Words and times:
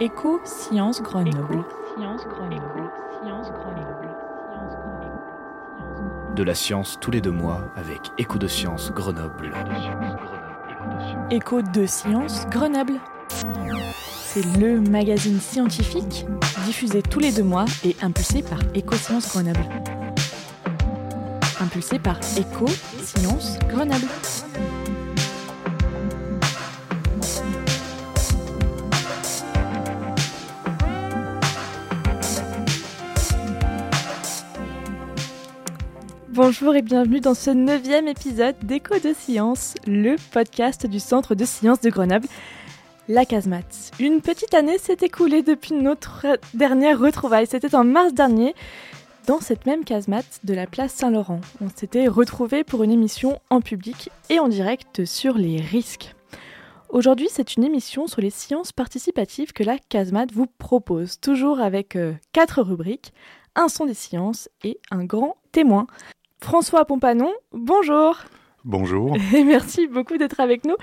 Éco-Sciences 0.00 1.02
Grenoble. 1.02 1.64
De 6.36 6.42
la 6.44 6.54
science 6.54 6.98
tous 7.00 7.10
les 7.10 7.20
deux 7.20 7.32
mois 7.32 7.64
avec 7.74 8.12
Écho 8.16 8.38
de 8.38 8.46
Sciences 8.46 8.92
Grenoble. 8.92 9.52
Écho 11.30 11.62
de 11.62 11.84
Sciences 11.84 12.46
Grenoble. 12.48 13.00
C'est 14.22 14.44
le 14.56 14.80
magazine 14.80 15.40
scientifique 15.40 16.26
diffusé 16.64 17.02
tous 17.02 17.18
les 17.18 17.32
deux 17.32 17.42
mois 17.42 17.64
et 17.84 17.96
impulsé 18.00 18.42
par 18.42 18.60
Éco-Sciences 18.74 19.32
Grenoble. 19.32 19.66
Impulsé 21.58 21.98
par 21.98 22.20
Éco-Sciences 22.36 23.58
Grenoble. 23.68 24.06
Bonjour 36.50 36.74
et 36.76 36.80
bienvenue 36.80 37.20
dans 37.20 37.34
ce 37.34 37.50
neuvième 37.50 38.08
épisode 38.08 38.56
d'Écho 38.62 38.98
de 38.98 39.12
Science, 39.12 39.74
le 39.86 40.16
podcast 40.32 40.86
du 40.86 40.98
Centre 40.98 41.34
de 41.34 41.44
Sciences 41.44 41.82
de 41.82 41.90
Grenoble, 41.90 42.26
la 43.06 43.26
Casemate. 43.26 43.90
Une 44.00 44.22
petite 44.22 44.54
année 44.54 44.78
s'est 44.78 44.96
écoulée 45.02 45.42
depuis 45.42 45.74
notre 45.74 46.38
dernière 46.54 46.98
retrouvaille, 46.98 47.46
c'était 47.46 47.74
en 47.74 47.84
mars 47.84 48.14
dernier, 48.14 48.54
dans 49.26 49.42
cette 49.42 49.66
même 49.66 49.84
casemate 49.84 50.40
de 50.42 50.54
la 50.54 50.66
place 50.66 50.94
Saint-Laurent. 50.94 51.42
On 51.60 51.68
s'était 51.68 52.08
retrouvés 52.08 52.64
pour 52.64 52.82
une 52.82 52.92
émission 52.92 53.40
en 53.50 53.60
public 53.60 54.08
et 54.30 54.40
en 54.40 54.48
direct 54.48 55.04
sur 55.04 55.36
les 55.36 55.60
risques. 55.60 56.14
Aujourd'hui, 56.88 57.28
c'est 57.30 57.56
une 57.56 57.64
émission 57.64 58.06
sur 58.06 58.22
les 58.22 58.30
sciences 58.30 58.72
participatives 58.72 59.52
que 59.52 59.64
la 59.64 59.76
casemate 59.78 60.32
vous 60.32 60.46
propose, 60.46 61.20
toujours 61.20 61.60
avec 61.60 61.94
euh, 61.94 62.14
quatre 62.32 62.62
rubriques, 62.62 63.12
un 63.54 63.68
son 63.68 63.84
des 63.84 63.92
sciences 63.92 64.48
et 64.64 64.80
un 64.90 65.04
grand 65.04 65.36
témoin. 65.52 65.86
François 66.40 66.84
Pompanon, 66.84 67.32
bonjour. 67.52 68.16
Bonjour. 68.64 69.16
Et 69.34 69.44
merci 69.44 69.86
beaucoup 69.86 70.16
d'être 70.16 70.40
avec 70.40 70.64
nous 70.64 70.76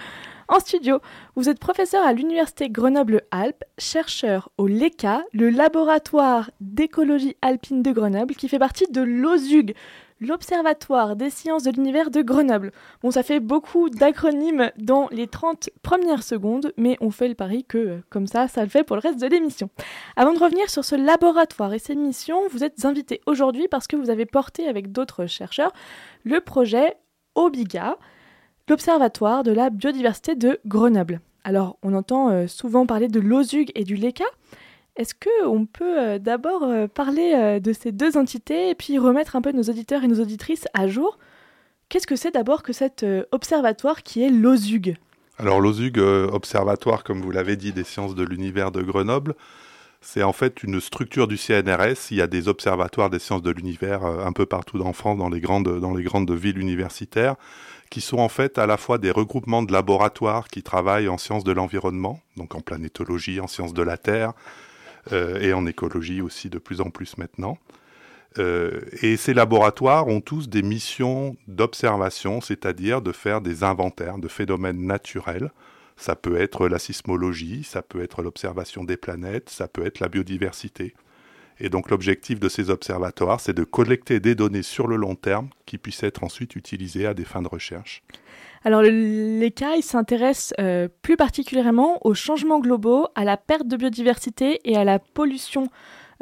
en 0.48 0.60
studio. 0.60 1.00
Vous 1.36 1.50
êtes 1.50 1.60
professeur 1.60 2.06
à 2.06 2.14
l'Université 2.14 2.70
Grenoble-Alpes, 2.70 3.64
chercheur 3.78 4.50
au 4.58 4.68
LECA, 4.68 5.24
le 5.34 5.50
laboratoire 5.50 6.52
d'écologie 6.62 7.36
alpine 7.42 7.82
de 7.82 7.92
Grenoble, 7.92 8.36
qui 8.36 8.48
fait 8.48 8.60
partie 8.60 8.86
de 8.92 9.02
l'OSUG, 9.02 9.74
l'Observatoire 10.20 11.16
des 11.16 11.30
sciences 11.30 11.64
de 11.64 11.72
l'univers 11.72 12.10
de 12.10 12.22
Grenoble. 12.22 12.72
Bon, 13.02 13.12
ça 13.12 13.24
fait 13.24 13.40
beaucoup 13.40 13.90
d'acronymes 13.90 14.72
dans 14.78 15.08
les 15.12 15.28
30 15.28 15.70
premières 15.82 16.24
secondes, 16.24 16.74
mais 16.78 16.98
on 17.02 17.12
fait 17.12 17.28
le 17.28 17.36
pari 17.36 17.66
que, 17.66 17.78
euh, 17.78 18.04
comme 18.10 18.28
ça, 18.28 18.48
ça 18.48 18.64
le 18.64 18.70
fait 18.70 18.84
pour 18.84 18.96
le 18.96 19.02
reste 19.02 19.20
de 19.20 19.28
l'émission. 19.28 19.70
Avant 20.16 20.34
de 20.34 20.40
revenir 20.40 20.70
sur 20.70 20.86
ce 20.86 20.96
laboratoire 20.96 21.74
et 21.74 21.80
ses 21.80 21.96
missions, 21.96 22.42
vous 22.50 22.64
êtes 22.64 22.86
invité 22.86 23.22
aujourd'hui 23.26 23.68
parce 23.68 23.88
que 23.88 23.96
vous 23.96 24.10
avez 24.10 24.26
porté 24.26 24.68
avec 24.68 24.92
d'autres 24.92 25.26
chercheurs 25.26 25.74
le 26.24 26.40
projet 26.40 26.96
OBIGA, 27.36 27.98
l'Observatoire 28.70 29.44
de 29.44 29.52
la 29.52 29.70
biodiversité 29.70 30.36
de 30.36 30.60
Grenoble. 30.66 31.22
Alors, 31.44 31.78
on 31.84 31.94
entend 31.94 32.30
euh, 32.30 32.48
souvent 32.48 32.88
parler 32.88 33.08
de 33.08 33.20
l'OSUG 33.20 33.72
et 33.76 33.84
du 33.84 33.96
LECA, 33.96 34.26
est-ce 34.96 35.14
qu'on 35.14 35.66
peut 35.66 36.00
euh, 36.00 36.20
d'abord 36.20 36.64
euh, 36.64 36.88
parler 36.88 37.34
euh, 37.36 37.60
de 37.60 37.74
ces 37.74 37.92
deux 37.92 38.16
entités 38.18 38.70
et 38.70 38.76
puis 38.76 38.98
remettre 38.98 39.36
un 39.36 39.42
peu 39.42 39.52
nos 39.52 39.64
auditeurs 39.64 40.04
et 40.04 40.08
nos 40.08 40.22
auditrices 40.22 40.68
à 40.74 40.88
jour? 40.88 41.18
Qu'est-ce 41.90 42.08
que 42.08 42.16
c'est 42.16 42.32
d'abord 42.32 42.64
que 42.64 42.74
cet 42.74 43.06
observatoire 43.32 44.02
qui 44.02 44.24
est 44.24 44.32
l'OSUG 44.32 44.98
Alors 45.38 45.62
l'OSUG, 45.62 46.00
Observatoire, 46.00 47.04
comme 47.04 47.22
vous 47.22 47.30
l'avez 47.30 47.58
dit, 47.58 47.74
des 47.74 47.84
sciences 47.84 48.16
de 48.16 48.24
l'univers 48.24 48.72
de 48.72 48.82
Grenoble, 48.82 49.36
c'est 50.02 50.24
en 50.24 50.34
fait 50.34 50.64
une 50.64 50.82
structure 50.82 51.28
du 51.28 51.38
CNRS. 51.38 52.10
Il 52.10 52.18
y 52.18 52.22
a 52.22 52.28
des 52.28 52.48
observatoires 52.48 53.12
des 53.12 53.20
sciences 53.20 53.44
de 53.44 53.52
l'univers 53.52 54.04
un 54.04 54.32
peu 54.32 54.48
partout 54.48 54.82
en 54.82 54.94
France, 54.94 55.20
dans 55.20 55.30
les, 55.30 55.40
grandes, 55.40 55.80
dans 55.80 55.94
les 55.94 56.04
grandes 56.04 56.32
villes 56.32 56.58
universitaires, 56.58 57.36
qui 57.92 58.02
sont 58.02 58.18
en 58.18 58.30
fait 58.30 58.58
à 58.58 58.66
la 58.66 58.78
fois 58.78 58.98
des 58.98 59.12
regroupements 59.12 59.62
de 59.62 59.72
laboratoires 59.72 60.48
qui 60.48 60.64
travaillent 60.64 61.08
en 61.08 61.20
sciences 61.20 61.44
de 61.44 61.52
l'environnement, 61.52 62.20
donc 62.36 62.56
en 62.56 62.62
planétologie, 62.62 63.40
en 63.40 63.48
sciences 63.48 63.76
de 63.76 63.84
la 63.84 63.98
Terre, 63.98 64.34
et 65.12 65.54
en 65.54 65.66
écologie 65.66 66.22
aussi 66.22 66.50
de 66.50 66.58
plus 66.58 66.82
en 66.82 66.90
plus 66.90 67.18
maintenant. 67.18 67.58
Euh, 68.38 68.82
et 69.02 69.18
ces 69.18 69.34
laboratoires 69.34 70.08
ont 70.08 70.22
tous 70.22 70.50
des 70.50 70.62
missions 70.62 71.38
d'observation, 71.48 72.42
c'est-à-dire 72.42 73.02
de 73.02 73.12
faire 73.12 73.42
des 73.42 73.64
inventaires 73.64 74.18
de 74.18 74.28
phénomènes 74.28 74.86
naturels. 74.86 75.52
Ça 75.98 76.16
peut 76.16 76.38
être 76.38 76.68
la 76.68 76.80
sismologie, 76.80 77.64
ça 77.64 77.82
peut 77.82 78.02
être 78.02 78.22
l'observation 78.22 78.84
des 78.84 78.98
planètes, 78.98 79.50
ça 79.50 79.68
peut 79.70 79.86
être 79.86 80.02
la 80.02 80.10
biodiversité. 80.10 80.94
Et 81.60 81.70
donc 81.70 81.90
l'objectif 81.90 82.42
de 82.42 82.50
ces 82.50 82.70
observatoires, 82.70 83.40
c'est 83.40 83.54
de 83.54 83.64
collecter 83.64 84.20
des 84.20 84.36
données 84.36 84.64
sur 84.64 84.88
le 84.88 84.98
long 84.98 85.16
terme 85.16 85.48
qui 85.66 85.78
puissent 85.78 86.04
être 86.04 86.26
ensuite 86.26 86.58
utilisées 86.58 87.06
à 87.06 87.14
des 87.14 87.24
fins 87.24 87.42
de 87.42 87.48
recherche. 87.48 88.04
Alors 88.66 88.82
l'ECA, 88.82 89.80
s'intéresse 89.84 90.52
euh, 90.60 90.88
plus 91.04 91.18
particulièrement 91.18 92.00
aux 92.04 92.16
changements 92.16 92.60
globaux, 92.60 93.08
à 93.14 93.24
la 93.24 93.38
perte 93.38 93.68
de 93.68 93.78
biodiversité 93.78 94.60
et 94.66 94.76
à 94.76 94.84
la 94.84 94.98
pollution 94.98 95.70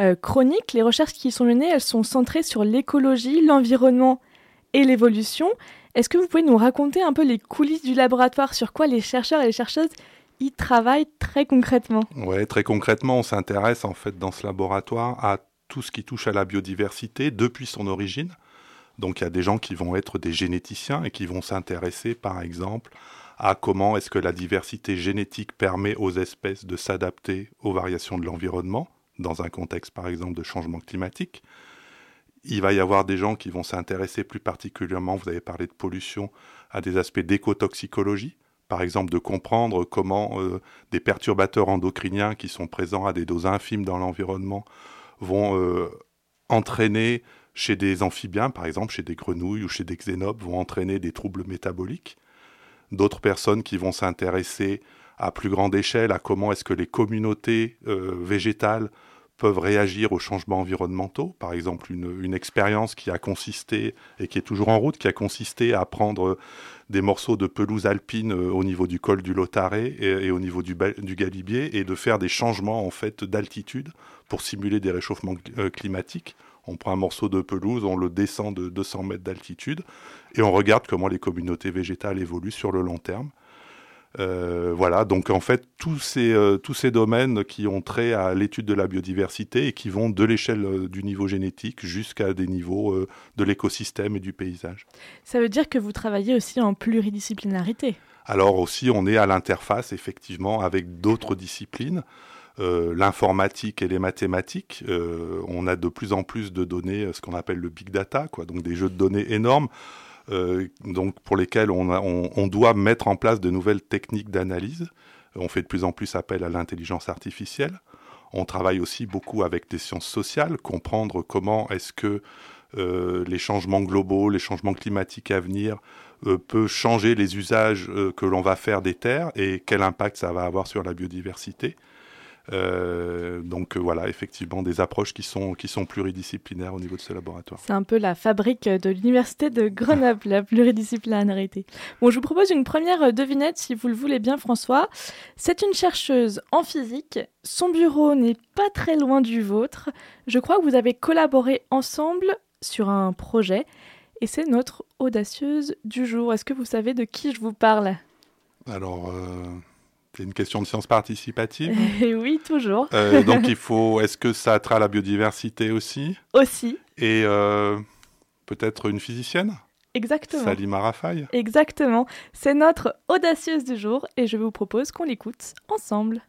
euh, 0.02 0.14
chronique. 0.14 0.74
Les 0.74 0.82
recherches 0.82 1.14
qui 1.14 1.30
y 1.30 1.32
sont 1.32 1.46
menées, 1.46 1.70
elles 1.70 1.80
sont 1.80 2.04
centrées 2.04 2.44
sur 2.44 2.66
l'écologie, 2.66 3.46
l'environnement 3.46 4.20
et 4.74 4.84
l'évolution. 4.84 5.48
Est-ce 5.96 6.10
que 6.10 6.18
vous 6.18 6.28
pouvez 6.28 6.44
nous 6.44 6.58
raconter 6.58 7.02
un 7.02 7.14
peu 7.14 7.24
les 7.24 7.40
coulisses 7.40 7.86
du 7.86 7.94
laboratoire, 7.94 8.54
sur 8.54 8.74
quoi 8.74 8.88
les 8.88 9.00
chercheurs 9.00 9.42
et 9.42 9.46
les 9.46 9.54
chercheuses 9.54 9.92
y 10.42 10.52
travaillent 10.52 11.08
très 11.20 11.46
concrètement? 11.46 12.04
Oui, 12.18 12.46
très 12.46 12.64
concrètement, 12.64 13.20
on 13.20 13.24
s'intéresse 13.24 13.86
en 13.86 13.94
fait 13.94 14.20
dans 14.20 14.34
ce 14.34 14.46
laboratoire 14.46 15.24
à 15.24 15.38
tout 15.70 15.82
ce 15.82 15.92
qui 15.92 16.04
touche 16.04 16.28
à 16.28 16.34
la 16.34 16.44
biodiversité 16.44 17.32
depuis 17.32 17.68
son 17.68 17.88
origine. 17.88 18.34
Donc 19.00 19.20
il 19.20 19.24
y 19.24 19.28
a 19.28 19.32
des 19.32 19.42
gens 19.42 19.58
qui 19.58 19.76
vont 19.76 19.96
être 19.96 20.20
des 20.20 20.34
généticiens 20.34 21.04
et 21.04 21.12
qui 21.12 21.26
vont 21.26 21.42
s'intéresser 21.42 22.16
par 22.16 22.42
exemple 22.42 22.92
à 23.38 23.56
comment 23.56 23.98
est-ce 23.98 24.10
que 24.10 24.20
la 24.20 24.32
diversité 24.32 24.96
génétique 24.96 25.54
permet 25.54 25.96
aux 25.96 26.12
espèces 26.12 26.66
de 26.66 26.78
s'adapter 26.78 27.50
aux 27.60 27.74
variations 27.74 28.18
de 28.18 28.26
l'environnement, 28.26 28.88
dans 29.20 29.42
un 29.42 29.50
contexte 29.50 29.92
par 29.92 30.08
exemple 30.08 30.34
de 30.34 30.44
changement 30.44 30.80
climatique. 30.80 31.44
Il 32.44 32.62
va 32.62 32.74
y 32.74 32.80
avoir 32.80 33.06
des 33.06 33.18
gens 33.18 33.36
qui 33.36 33.50
vont 33.50 33.64
s'intéresser 33.64 34.24
plus 34.24 34.40
particulièrement, 34.40 35.16
vous 35.16 35.30
avez 35.30 35.42
parlé 35.42 35.66
de 35.66 35.74
pollution, 35.74 36.30
à 36.70 36.82
des 36.82 36.98
aspects 36.98 37.20
d'écotoxicologie, 37.20 38.38
par 38.68 38.82
exemple 38.82 39.12
de 39.12 39.18
comprendre 39.18 39.84
comment 39.86 40.42
euh, 40.42 40.62
des 40.92 41.00
perturbateurs 41.00 41.70
endocriniens 41.70 42.36
qui 42.36 42.50
sont 42.50 42.68
présents 42.68 43.06
à 43.06 43.14
des 43.14 43.26
doses 43.26 43.46
infimes 43.46 43.86
dans 43.86 43.98
l'environnement 43.98 44.66
vont 45.20 45.58
euh, 45.58 45.90
entraîner 46.50 47.24
chez 47.54 47.76
des 47.76 48.04
amphibiens, 48.04 48.50
par 48.50 48.66
exemple 48.66 48.94
chez 48.94 49.04
des 49.04 49.16
grenouilles 49.16 49.64
ou 49.64 49.70
chez 49.70 49.84
des 49.84 49.96
xénopes, 49.96 50.42
vont 50.42 50.60
entraîner 50.60 51.00
des 51.00 51.12
troubles 51.12 51.44
métaboliques. 51.48 52.18
D'autres 52.92 53.22
personnes 53.22 53.64
qui 53.64 53.78
vont 53.78 53.92
s'intéresser 53.92 54.82
à 55.18 55.32
plus 55.32 55.50
grande 55.50 55.76
échelle 55.76 56.12
à 56.12 56.20
comment 56.20 56.52
est-ce 56.52 56.64
que 56.64 56.74
les 56.74 56.88
communautés 56.88 57.78
euh, 57.88 58.16
végétales 58.22 58.90
peuvent 59.38 59.60
réagir 59.60 60.12
aux 60.12 60.20
changements 60.20 60.60
environnementaux. 60.60 61.36
Par 61.40 61.54
exemple, 61.54 61.92
une, 61.92 62.34
expérience 62.34 62.96
qui 62.96 63.10
a 63.10 63.18
consisté, 63.18 63.96
et 64.20 64.28
qui 64.28 64.38
est 64.38 64.44
toujours 64.44 64.70
en 64.70 64.80
route, 64.80 64.98
qui 64.98 65.08
a 65.08 65.14
consisté 65.14 65.74
à 65.74 65.86
prendre 65.86 66.38
des 66.90 67.02
morceaux 67.02 67.36
de 67.36 67.48
pelouse 67.48 67.86
alpine 67.86 68.32
euh, 68.32 68.52
au 68.52 68.64
niveau 68.64 68.88
du 68.88 69.00
col 69.00 69.22
du 69.22 69.34
Lotaré 69.34 69.96
et, 70.00 70.32
au 70.32 70.40
niveau 70.40 70.62
du, 70.62 70.76
du, 70.76 71.16
Galibier 71.16 71.78
et 71.78 71.84
de 71.84 71.96
faire 71.96 72.20
des 72.20 72.28
changements 72.28 72.86
en 72.86 72.92
fait 72.92 73.24
d'altitude 73.24 73.90
pour 74.30 74.42
simuler 74.42 74.80
des 74.80 74.92
réchauffements 74.92 75.36
euh, 75.58 75.70
climatiques 75.70 76.36
on 76.68 76.78
prend 76.78 76.92
un 76.92 76.98
morceau 76.98 77.30
de 77.30 77.42
pelouse, 77.42 77.84
on 77.84 77.98
le 77.98 78.10
descend 78.10 78.56
de 78.56 78.70
200 78.70 79.04
mètres 79.04 79.24
d'altitude 79.24 79.82
et 80.36 80.42
on 80.42 80.52
regarde 80.52 80.88
comment 80.88 81.08
les 81.08 81.20
communautés 81.20 81.72
végétales 81.72 82.20
évoluent 82.20 82.52
sur 82.52 82.72
le 82.72 82.82
long 82.82 82.98
terme. 82.98 83.30
Euh, 84.20 84.74
voilà, 84.76 85.06
donc 85.06 85.30
en 85.30 85.40
fait, 85.40 85.68
tous 85.78 85.98
ces, 85.98 86.32
euh, 86.34 86.58
tous 86.58 86.76
ces 86.76 86.92
domaines 86.92 87.44
qui 87.44 87.66
ont 87.68 87.82
trait 87.82 88.14
à 88.14 88.36
l'étude 88.36 88.66
de 88.66 88.74
la 88.74 88.88
biodiversité 88.88 89.68
et 89.68 89.74
qui 89.74 89.90
vont 89.90 90.10
de 90.10 90.24
l'échelle 90.24 90.64
euh, 90.66 90.88
du 90.88 91.04
niveau 91.04 91.28
génétique 91.28 91.84
jusqu'à 91.84 92.34
des 92.34 92.46
niveaux 92.46 92.96
de 93.36 93.44
l'écosystème 93.44 94.16
et 94.16 94.20
du 94.20 94.34
paysage. 94.34 94.86
Ça 95.24 95.40
veut 95.40 95.50
dire 95.50 95.68
que 95.68 95.80
vous 95.80 95.92
travaillez 95.92 96.36
aussi 96.36 96.62
en 96.62 96.74
pluridisciplinarité? 96.74 97.96
Alors 98.26 98.58
aussi, 98.58 98.90
on 98.90 99.06
est 99.08 99.18
à 99.18 99.26
l'interface 99.26 99.94
effectivement 99.94 100.62
avec 100.62 101.02
d'autres 101.02 101.36
disciplines. 101.36 102.04
Euh, 102.60 102.94
l'informatique 102.96 103.82
et 103.82 103.88
les 103.88 103.98
mathématiques. 103.98 104.84
Euh, 104.88 105.42
on 105.48 105.66
a 105.66 105.76
de 105.76 105.88
plus 105.88 106.14
en 106.14 106.22
plus 106.22 106.54
de 106.54 106.64
données, 106.64 107.12
ce 107.12 107.20
qu'on 107.20 107.34
appelle 107.34 107.58
le 107.58 107.70
big 107.70 107.90
data, 107.90 108.28
quoi, 108.28 108.46
donc 108.46 108.62
des 108.62 108.76
jeux 108.76 108.90
de 108.90 108.96
données 108.96 109.34
énormes. 109.34 109.70
Euh, 110.30 110.68
donc 110.86 111.20
pour 111.20 111.36
lesquels 111.36 111.70
on, 111.70 112.48
doit 112.48 112.74
mettre 112.74 113.08
en 113.08 113.16
place 113.16 113.42
de 113.42 113.50
nouvelles 113.50 113.82
techniques 113.82 114.30
d'analyse. 114.30 114.90
On 115.36 115.48
fait 115.48 115.64
de 115.64 115.68
plus 115.68 115.84
en 115.84 115.92
plus 115.92 116.16
appel 116.16 116.44
à 116.44 116.50
l'intelligence 116.50 117.10
artificielle. 117.10 117.80
On 118.32 118.46
travaille 118.46 118.80
aussi 118.80 119.06
beaucoup 119.06 119.44
avec 119.44 119.70
des 119.70 119.78
sciences 119.78 120.08
sociales, 120.08 120.58
comprendre 120.58 121.22
comment 121.22 121.70
est-ce 121.70 121.92
que 121.92 122.22
euh, 122.78 123.24
les 123.28 123.38
changements 123.38 123.82
globaux, 123.82 124.30
les 124.30 124.40
changements 124.40 124.74
climatiques 124.74 125.32
à 125.32 125.40
venir 125.40 125.78
euh, 126.26 126.38
peut 126.38 126.68
changer 126.68 127.16
les 127.16 127.36
usages 127.36 127.92
que 128.16 128.26
l'on 128.26 128.42
va 128.42 128.56
faire 128.56 128.82
des 128.82 128.94
terres 128.94 129.32
et 129.36 129.62
quel 129.66 129.84
impact 129.84 130.18
ça 130.18 130.32
va 130.32 130.44
avoir 130.44 130.68
sur 130.68 130.84
la 130.84 130.94
biodiversité. 130.94 131.76
Euh, 132.52 133.42
donc 133.42 133.78
euh, 133.78 133.80
voilà, 133.80 134.10
effectivement, 134.10 134.64
des 134.64 134.82
approches 134.82 135.14
qui 135.14 135.24
sont, 135.24 135.54
qui 135.54 135.68
sont 135.68 135.86
pluridisciplinaires 135.86 136.74
au 136.74 136.80
niveau 136.80 136.96
de 136.96 137.02
ce 137.02 137.14
laboratoire. 137.14 137.60
C'est 137.64 137.74
un 137.74 137.84
peu 137.84 137.98
la 137.98 138.16
fabrique 138.16 138.68
de 138.68 138.90
l'université 138.90 139.50
de 139.50 139.70
Grenoble, 139.70 140.22
la 140.26 140.44
pluridisciplinarité. 140.44 141.66
Bon, 142.02 142.10
je 142.10 142.16
vous 142.16 142.22
propose 142.22 142.52
une 142.52 142.64
première 142.64 143.14
devinette, 143.14 143.58
si 143.58 143.76
vous 143.76 143.88
le 143.88 143.94
voulez 143.94 144.20
bien, 144.20 144.38
François. 144.38 144.90
C'est 145.38 145.62
une 145.62 145.74
chercheuse 145.74 146.42
en 146.52 146.64
physique. 146.64 147.20
Son 147.44 147.70
bureau 147.70 148.16
n'est 148.16 148.38
pas 148.56 148.70
très 148.74 148.98
loin 148.98 149.22
du 149.22 149.42
vôtre. 149.42 149.90
Je 150.28 150.40
crois 150.40 150.58
que 150.58 150.64
vous 150.64 150.76
avez 150.76 150.94
collaboré 150.94 151.64
ensemble 151.72 152.36
sur 152.62 152.90
un 152.90 153.14
projet. 153.14 153.66
Et 154.22 154.28
c'est 154.28 154.46
notre 154.46 154.86
audacieuse 155.00 155.76
du 155.84 156.06
jour. 156.06 156.34
Est-ce 156.34 156.46
que 156.46 156.54
vous 156.54 156.66
savez 156.66 156.94
de 156.94 157.04
qui 157.04 157.34
je 157.34 157.42
vous 157.42 157.52
parle? 157.52 157.98
Alors, 158.68 159.10
euh, 159.10 159.44
c'est 160.16 160.24
une 160.24 160.34
question 160.34 160.62
de 160.62 160.68
science 160.68 160.86
participative. 160.86 161.76
oui, 162.02 162.40
toujours. 162.46 162.88
Euh, 162.94 163.24
donc 163.24 163.48
il 163.48 163.56
faut. 163.56 164.00
Est-ce 164.00 164.18
que 164.18 164.32
ça 164.32 164.54
a 164.54 164.60
trait 164.60 164.76
à 164.76 164.80
la 164.80 164.88
biodiversité 164.88 165.72
aussi? 165.72 166.18
Aussi. 166.34 166.78
Et 166.98 167.24
euh, 167.26 167.80
peut-être 168.46 168.90
une 168.90 169.00
physicienne? 169.00 169.56
Exactement. 169.96 170.44
Salima 170.44 170.80
Rafaï. 170.80 171.28
Exactement. 171.34 172.06
C'est 172.32 172.54
notre 172.54 172.96
audacieuse 173.08 173.64
du 173.64 173.76
jour 173.76 174.08
et 174.18 174.28
je 174.28 174.38
vous 174.38 174.52
propose 174.52 174.92
qu'on 174.92 175.04
l'écoute 175.04 175.54
ensemble. 175.68 176.22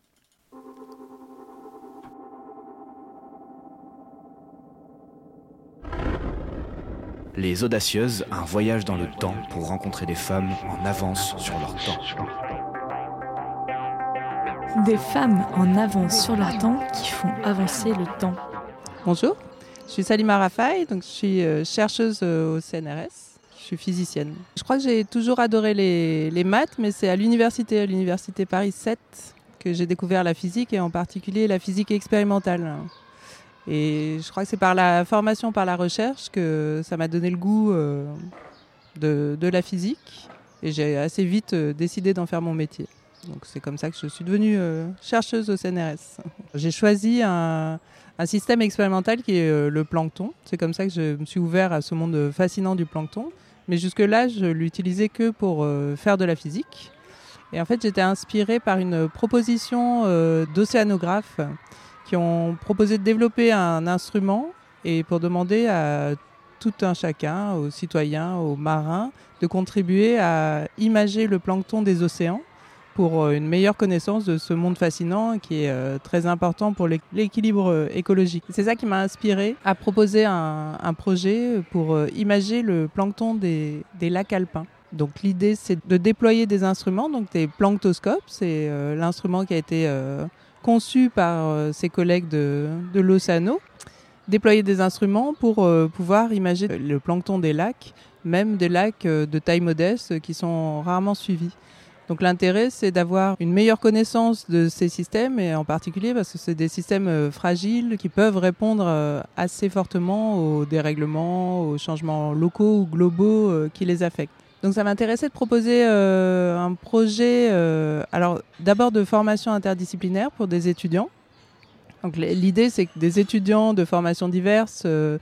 Les 7.37 7.65
audacieuses, 7.65 8.25
un 8.31 8.45
voyage 8.45 8.85
dans 8.85 8.97
le 8.97 9.11
temps 9.19 9.35
pour 9.51 9.67
rencontrer 9.67 10.07
des 10.07 10.15
femmes 10.15 10.51
en 10.69 10.85
avance 10.87 11.35
sur 11.37 11.59
leur 11.59 11.75
temps. 11.85 12.54
Des 14.82 14.97
femmes 14.97 15.47
en 15.56 15.76
avance 15.76 16.25
sur 16.25 16.35
leur 16.35 16.59
temps 16.59 16.81
qui 16.93 17.09
font 17.09 17.32
avancer 17.44 17.91
le 17.91 18.06
temps. 18.19 18.35
Bonjour, 19.06 19.37
je 19.87 19.93
suis 19.93 20.03
Salima 20.03 20.37
Rafaï, 20.37 20.85
donc 20.85 21.03
je 21.05 21.09
suis 21.09 21.43
euh, 21.44 21.65
chercheuse 21.65 22.19
euh, 22.25 22.56
au 22.56 22.61
CNRS. 22.61 23.38
Je 23.56 23.62
suis 23.62 23.76
physicienne. 23.76 24.35
Je 24.59 24.65
crois 24.65 24.76
que 24.76 24.82
j'ai 24.82 25.05
toujours 25.05 25.38
adoré 25.38 25.75
les, 25.75 26.44
maths, 26.44 26.76
mais 26.79 26.91
c'est 26.91 27.09
à 27.09 27.15
l'université, 27.15 27.79
à 27.79 27.87
l'université 27.87 28.47
Paris 28.47 28.73
7, 28.73 28.99
que 29.61 29.73
j'ai 29.73 29.87
découvert 29.87 30.25
la 30.25 30.35
physique 30.35 30.73
et 30.73 30.81
en 30.81 30.91
particulier 30.91 31.47
la 31.47 31.61
physique 31.61 31.93
expérimentale. 31.93 32.75
Et 33.69 34.19
je 34.20 34.29
crois 34.29 34.43
que 34.43 34.49
c'est 34.49 34.56
par 34.56 34.75
la 34.75 35.05
formation, 35.05 35.53
par 35.53 35.67
la 35.67 35.77
recherche, 35.77 36.31
que 36.31 36.82
ça 36.85 36.97
m'a 36.97 37.06
donné 37.06 37.31
le 37.31 37.37
goût 37.37 37.70
euh, 37.70 38.12
de, 38.97 39.49
la 39.49 39.62
physique. 39.62 40.29
Et 40.65 40.73
j'ai 40.73 40.99
assez 40.99 41.25
vite 41.25 41.55
décidé 41.55 42.12
d'en 42.12 42.27
faire 42.27 42.43
mon 42.43 42.55
métier. 42.55 42.88
Donc 43.29 43.44
c'est 43.44 43.61
comme 43.61 43.79
ça 43.79 43.91
que 43.91 43.97
je 44.00 44.06
suis 44.06 44.25
devenue 44.25 44.56
euh, 44.59 44.87
chercheuse 45.00 45.50
au 45.50 45.56
CNRS. 45.56 46.21
J'ai 46.55 46.71
choisi 46.71 47.23
un, 47.23 47.79
système 48.25 48.62
expérimental 48.62 49.23
qui 49.23 49.37
est 49.37 49.50
euh, 49.50 49.71
le 49.71 49.85
plancton. 49.85 50.32
C'est 50.44 50.56
comme 50.56 50.75
ça 50.75 50.87
que 50.87 50.93
je 50.93 51.17
me 51.17 51.25
suis 51.25 51.41
ouvert 51.41 51.73
à 51.73 51.81
ce 51.81 51.94
monde 51.94 52.31
fascinant 52.32 52.75
du 52.75 52.87
plancton. 52.87 53.31
Mais 53.69 53.76
jusque-là, 53.76 54.29
je 54.29 54.47
l'utilisais 54.47 55.09
que 55.09 55.31
pour 55.31 55.65
euh, 55.65 55.97
faire 55.97 56.19
de 56.19 56.25
la 56.25 56.37
physique. 56.37 56.93
Et 57.53 57.61
en 57.61 57.65
fait, 57.65 57.81
j'étais 57.82 58.00
inspirée 58.00 58.61
par 58.61 58.79
une 58.79 59.09
proposition 59.09 60.03
d'océanographes 60.56 61.38
qui 62.05 62.17
ont 62.17 62.56
proposé 62.61 62.99
de 62.99 63.05
développer 63.05 63.53
un 63.53 63.87
instrument 63.87 64.49
et 64.85 65.05
pour 65.05 65.20
demander 65.20 65.69
à 65.69 66.15
tout 66.59 66.73
un 66.82 66.94
chacun, 66.94 67.53
aux 67.53 67.70
citoyens, 67.70 68.35
aux 68.37 68.56
marins, 68.56 69.12
de 69.41 69.47
contribuer 69.47 70.19
à 70.19 70.67
imager 70.79 71.29
le 71.29 71.38
plancton 71.38 71.82
des 71.82 72.03
océans 72.03 72.41
pour 72.94 73.29
une 73.31 73.46
meilleure 73.46 73.76
connaissance 73.76 74.25
de 74.25 74.38
ce 74.38 74.55
monde 74.55 74.79
fascinant 74.79 75.38
qui 75.38 75.64
est 75.64 75.70
euh, 75.70 75.99
très 76.02 76.26
important 76.26 76.73
pour 76.73 76.88
l'équilibre 77.12 77.88
écologique. 77.93 78.44
C'est 78.50 78.64
ça 78.64 78.76
qui 78.76 78.87
m'a 78.87 79.00
inspiré 79.00 79.56
à 79.64 79.75
proposer 79.75 80.25
un, 80.25 80.94
projet 80.96 81.61
pour 81.70 81.94
euh, 81.94 82.06
imager 82.14 82.62
le 82.62 82.88
plancton 82.88 83.35
des, 83.35 83.85
lacs 84.00 84.32
alpins. 84.32 84.67
Donc 84.93 85.23
l'idée 85.23 85.56
c'est 85.56 85.79
de 85.88 85.96
déployer 85.96 86.46
des 86.46 86.62
instruments, 86.62 87.11
donc 87.11 87.32
des 87.32 87.49
planctoscopes, 87.49 88.23
c'est 88.29 88.69
euh, 88.69 88.94
l'instrument 88.94 89.44
qui 89.44 89.55
a 89.55 89.56
été 89.56 89.88
euh, 89.88 90.25
conçu 90.64 91.11
par 91.11 91.50
euh, 91.50 91.73
ses 91.73 91.91
collègues 91.91 92.26
de, 92.29 92.69
de 92.93 93.00
l'Océano, 93.00 93.61
déployer 94.26 94.62
des 94.62 94.81
instruments 94.81 95.35
pour 95.35 95.62
euh, 95.62 95.88
pouvoir 95.88 96.32
imager 96.32 96.67
le 96.67 96.99
plancton 96.99 97.38
des 97.38 97.52
lacs, 97.52 97.93
même 98.25 98.56
des 98.56 98.70
lacs 98.70 99.05
euh, 99.05 99.26
de 99.26 99.38
taille 99.38 99.61
modeste 99.61 100.20
qui 100.20 100.32
sont 100.32 100.81
rarement 100.81 101.14
suivis. 101.14 101.55
Donc 102.09 102.21
l'intérêt, 102.21 102.69
c'est 102.71 102.91
d'avoir 102.91 103.37
une 103.41 103.53
meilleure 103.53 103.81
connaissance 103.81 104.51
de 104.51 104.69
ces 104.69 104.89
systèmes, 104.89 105.41
et 105.41 105.55
en 105.55 105.65
particulier 105.65 106.12
parce 106.12 106.31
que 106.33 106.39
c'est 106.39 106.55
des 106.55 106.69
systèmes 106.69 107.09
euh, 107.09 107.31
fragiles 107.31 107.97
qui 107.99 108.11
peuvent 108.11 108.37
répondre 108.37 108.85
euh, 108.87 109.23
assez 109.37 109.71
fortement 109.71 110.39
aux 110.39 110.67
dérèglements, 110.67 111.62
aux 111.62 111.79
changements 111.79 112.35
locaux 112.35 112.81
ou 112.81 112.87
globaux 112.87 113.51
euh, 113.51 113.71
qui 113.73 113.87
les 113.87 114.03
affectent. 114.03 114.33
Donc 114.62 114.73
ça 114.73 114.83
m'intéressait 114.83 115.29
de 115.29 115.33
proposer 115.33 115.85
un 115.85 116.73
projet, 116.73 117.51
euh, 117.51 118.03
alors 118.12 118.41
d'abord 118.61 118.93
de 118.93 119.05
formation 119.05 119.53
interdisciplinaire 119.53 120.31
pour 120.31 120.47
des 120.47 120.69
étudiants. 120.69 121.11
Donc 122.03 122.17
l'idée, 122.17 122.71
c'est 122.71 122.87
que 122.87 122.99
des 122.99 123.19
étudiants 123.19 123.75
de 123.75 123.85
formations 123.85 124.29
diverses 124.29 124.85
euh, 124.87 125.19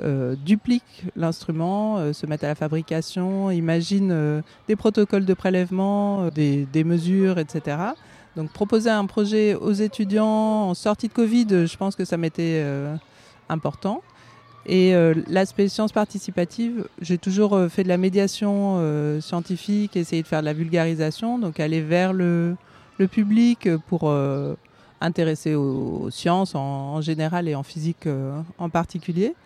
euh, 0.00 0.34
dupliquent 0.34 1.04
l'instrument, 1.14 1.98
euh, 1.98 2.12
se 2.12 2.26
mettent 2.26 2.42
à 2.42 2.48
la 2.48 2.56
fabrication, 2.56 3.52
imaginent 3.52 4.10
euh, 4.10 4.42
des 4.66 4.74
protocoles 4.74 5.24
de 5.24 5.34
prélèvement, 5.34 6.30
des, 6.30 6.66
mesures, 6.84 7.38
etc. 7.38 7.76
Donc 8.34 8.50
proposer 8.50 8.90
un 8.90 9.06
projet 9.06 9.54
aux 9.54 9.72
étudiants 9.72 10.26
en 10.68 10.74
sortie 10.74 11.06
de 11.06 11.12
Covid, 11.12 11.46
je 11.66 11.76
pense 11.76 11.94
que 11.94 12.04
ça 12.04 12.16
m'était 12.16 12.64
important. 13.48 14.02
Et 14.66 14.92
l'aspect 15.28 15.68
science 15.68 15.92
participative, 15.92 16.88
j'ai 17.00 17.16
toujours 17.16 17.56
fait 17.70 17.84
de 17.84 17.88
la 17.88 17.96
médiation 17.96 18.80
scientifique, 19.20 19.96
essayer 19.96 20.22
de 20.22 20.26
faire 20.26 20.40
de 20.40 20.46
la 20.46 20.52
vulgarisation, 20.52 21.38
donc 21.38 21.60
aller 21.60 21.80
vers 21.80 22.12
le, 22.12 22.56
public 23.12 23.68
pour 23.86 24.12
intéresser 25.00 25.54
aux, 25.54 26.10
sciences 26.10 26.56
en, 26.56 27.00
général 27.00 27.46
et 27.46 27.54
en 27.54 27.62
physique 27.62 28.08
en 28.58 28.68
particulier. 28.68 29.36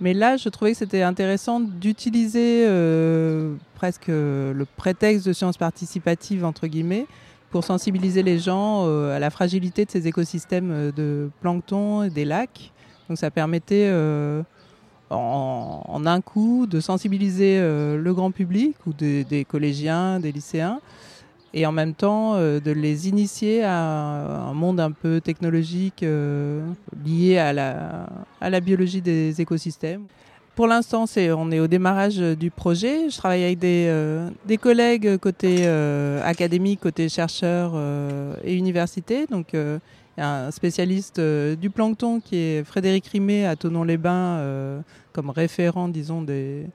Mais 0.00 0.14
là, 0.14 0.36
je 0.36 0.48
trouvais 0.48 0.72
que 0.72 0.78
c'était 0.78 1.02
intéressant 1.02 1.60
d'utiliser 1.60 2.64
euh, 2.66 3.54
presque 3.74 4.08
le 4.08 4.64
prétexte 4.76 5.26
de 5.26 5.32
sciences 5.32 5.58
participatives, 5.58 6.44
entre 6.44 6.66
guillemets, 6.66 7.06
pour 7.50 7.64
sensibiliser 7.64 8.22
les 8.22 8.38
gens 8.38 8.86
euh, 8.86 9.14
à 9.14 9.18
la 9.18 9.30
fragilité 9.30 9.84
de 9.84 9.90
ces 9.90 10.06
écosystèmes 10.06 10.92
de 10.92 11.30
plancton 11.40 12.04
et 12.04 12.10
des 12.10 12.24
lacs. 12.24 12.72
Donc 13.08 13.18
ça 13.18 13.30
permettait 13.30 13.88
euh, 13.88 14.42
en, 15.10 16.02
un 16.06 16.20
coup 16.20 16.66
de 16.66 16.78
sensibiliser 16.78 17.58
euh, 17.58 17.96
le 17.96 18.14
grand 18.14 18.30
public 18.30 18.76
ou 18.86 18.92
des, 18.92 19.44
collégiens, 19.48 20.20
des 20.20 20.30
lycéens, 20.30 20.80
et 21.52 21.66
en 21.66 21.72
même 21.72 21.94
temps 21.94 22.34
euh, 22.34 22.60
de 22.60 22.70
les 22.70 23.08
initier 23.08 23.62
à 23.64 24.48
un 24.48 24.54
monde 24.54 24.80
un 24.80 24.92
peu 24.92 25.20
technologique 25.20 26.02
euh, 26.02 26.64
lié 27.04 27.38
à 27.38 27.52
la, 27.52 28.06
à 28.40 28.50
la 28.50 28.60
biologie 28.60 29.00
des 29.00 29.40
écosystèmes. 29.40 30.04
Pour 30.60 30.66
l'instant, 30.66 31.06
c'est, 31.06 31.32
on 31.32 31.50
est 31.52 31.60
au 31.60 31.68
démarrage 31.68 32.18
du 32.18 32.50
projet. 32.50 33.08
Je 33.08 33.16
travaille 33.16 33.44
avec 33.44 33.58
des, 33.58 33.86
euh, 33.88 34.28
des 34.46 34.58
collègues 34.58 35.16
côté 35.16 35.60
euh, 35.60 36.20
académique, 36.22 36.80
côté 36.80 37.08
chercheurs 37.08 37.72
euh, 37.74 38.34
et 38.44 38.54
université. 38.54 39.26
Donc, 39.26 39.54
il 39.54 39.80
y 40.18 40.20
a 40.20 40.46
un 40.46 40.50
spécialiste 40.50 41.18
du 41.20 41.70
plancton 41.70 42.20
qui 42.20 42.36
est 42.36 42.64
Frédéric 42.64 43.06
Rimet 43.06 43.46
à 43.46 43.56
Tonon-les-Bains, 43.56 44.82
comme 45.12 45.30
référent, 45.30 45.88
disons, 45.88 46.20
des, 46.20 46.66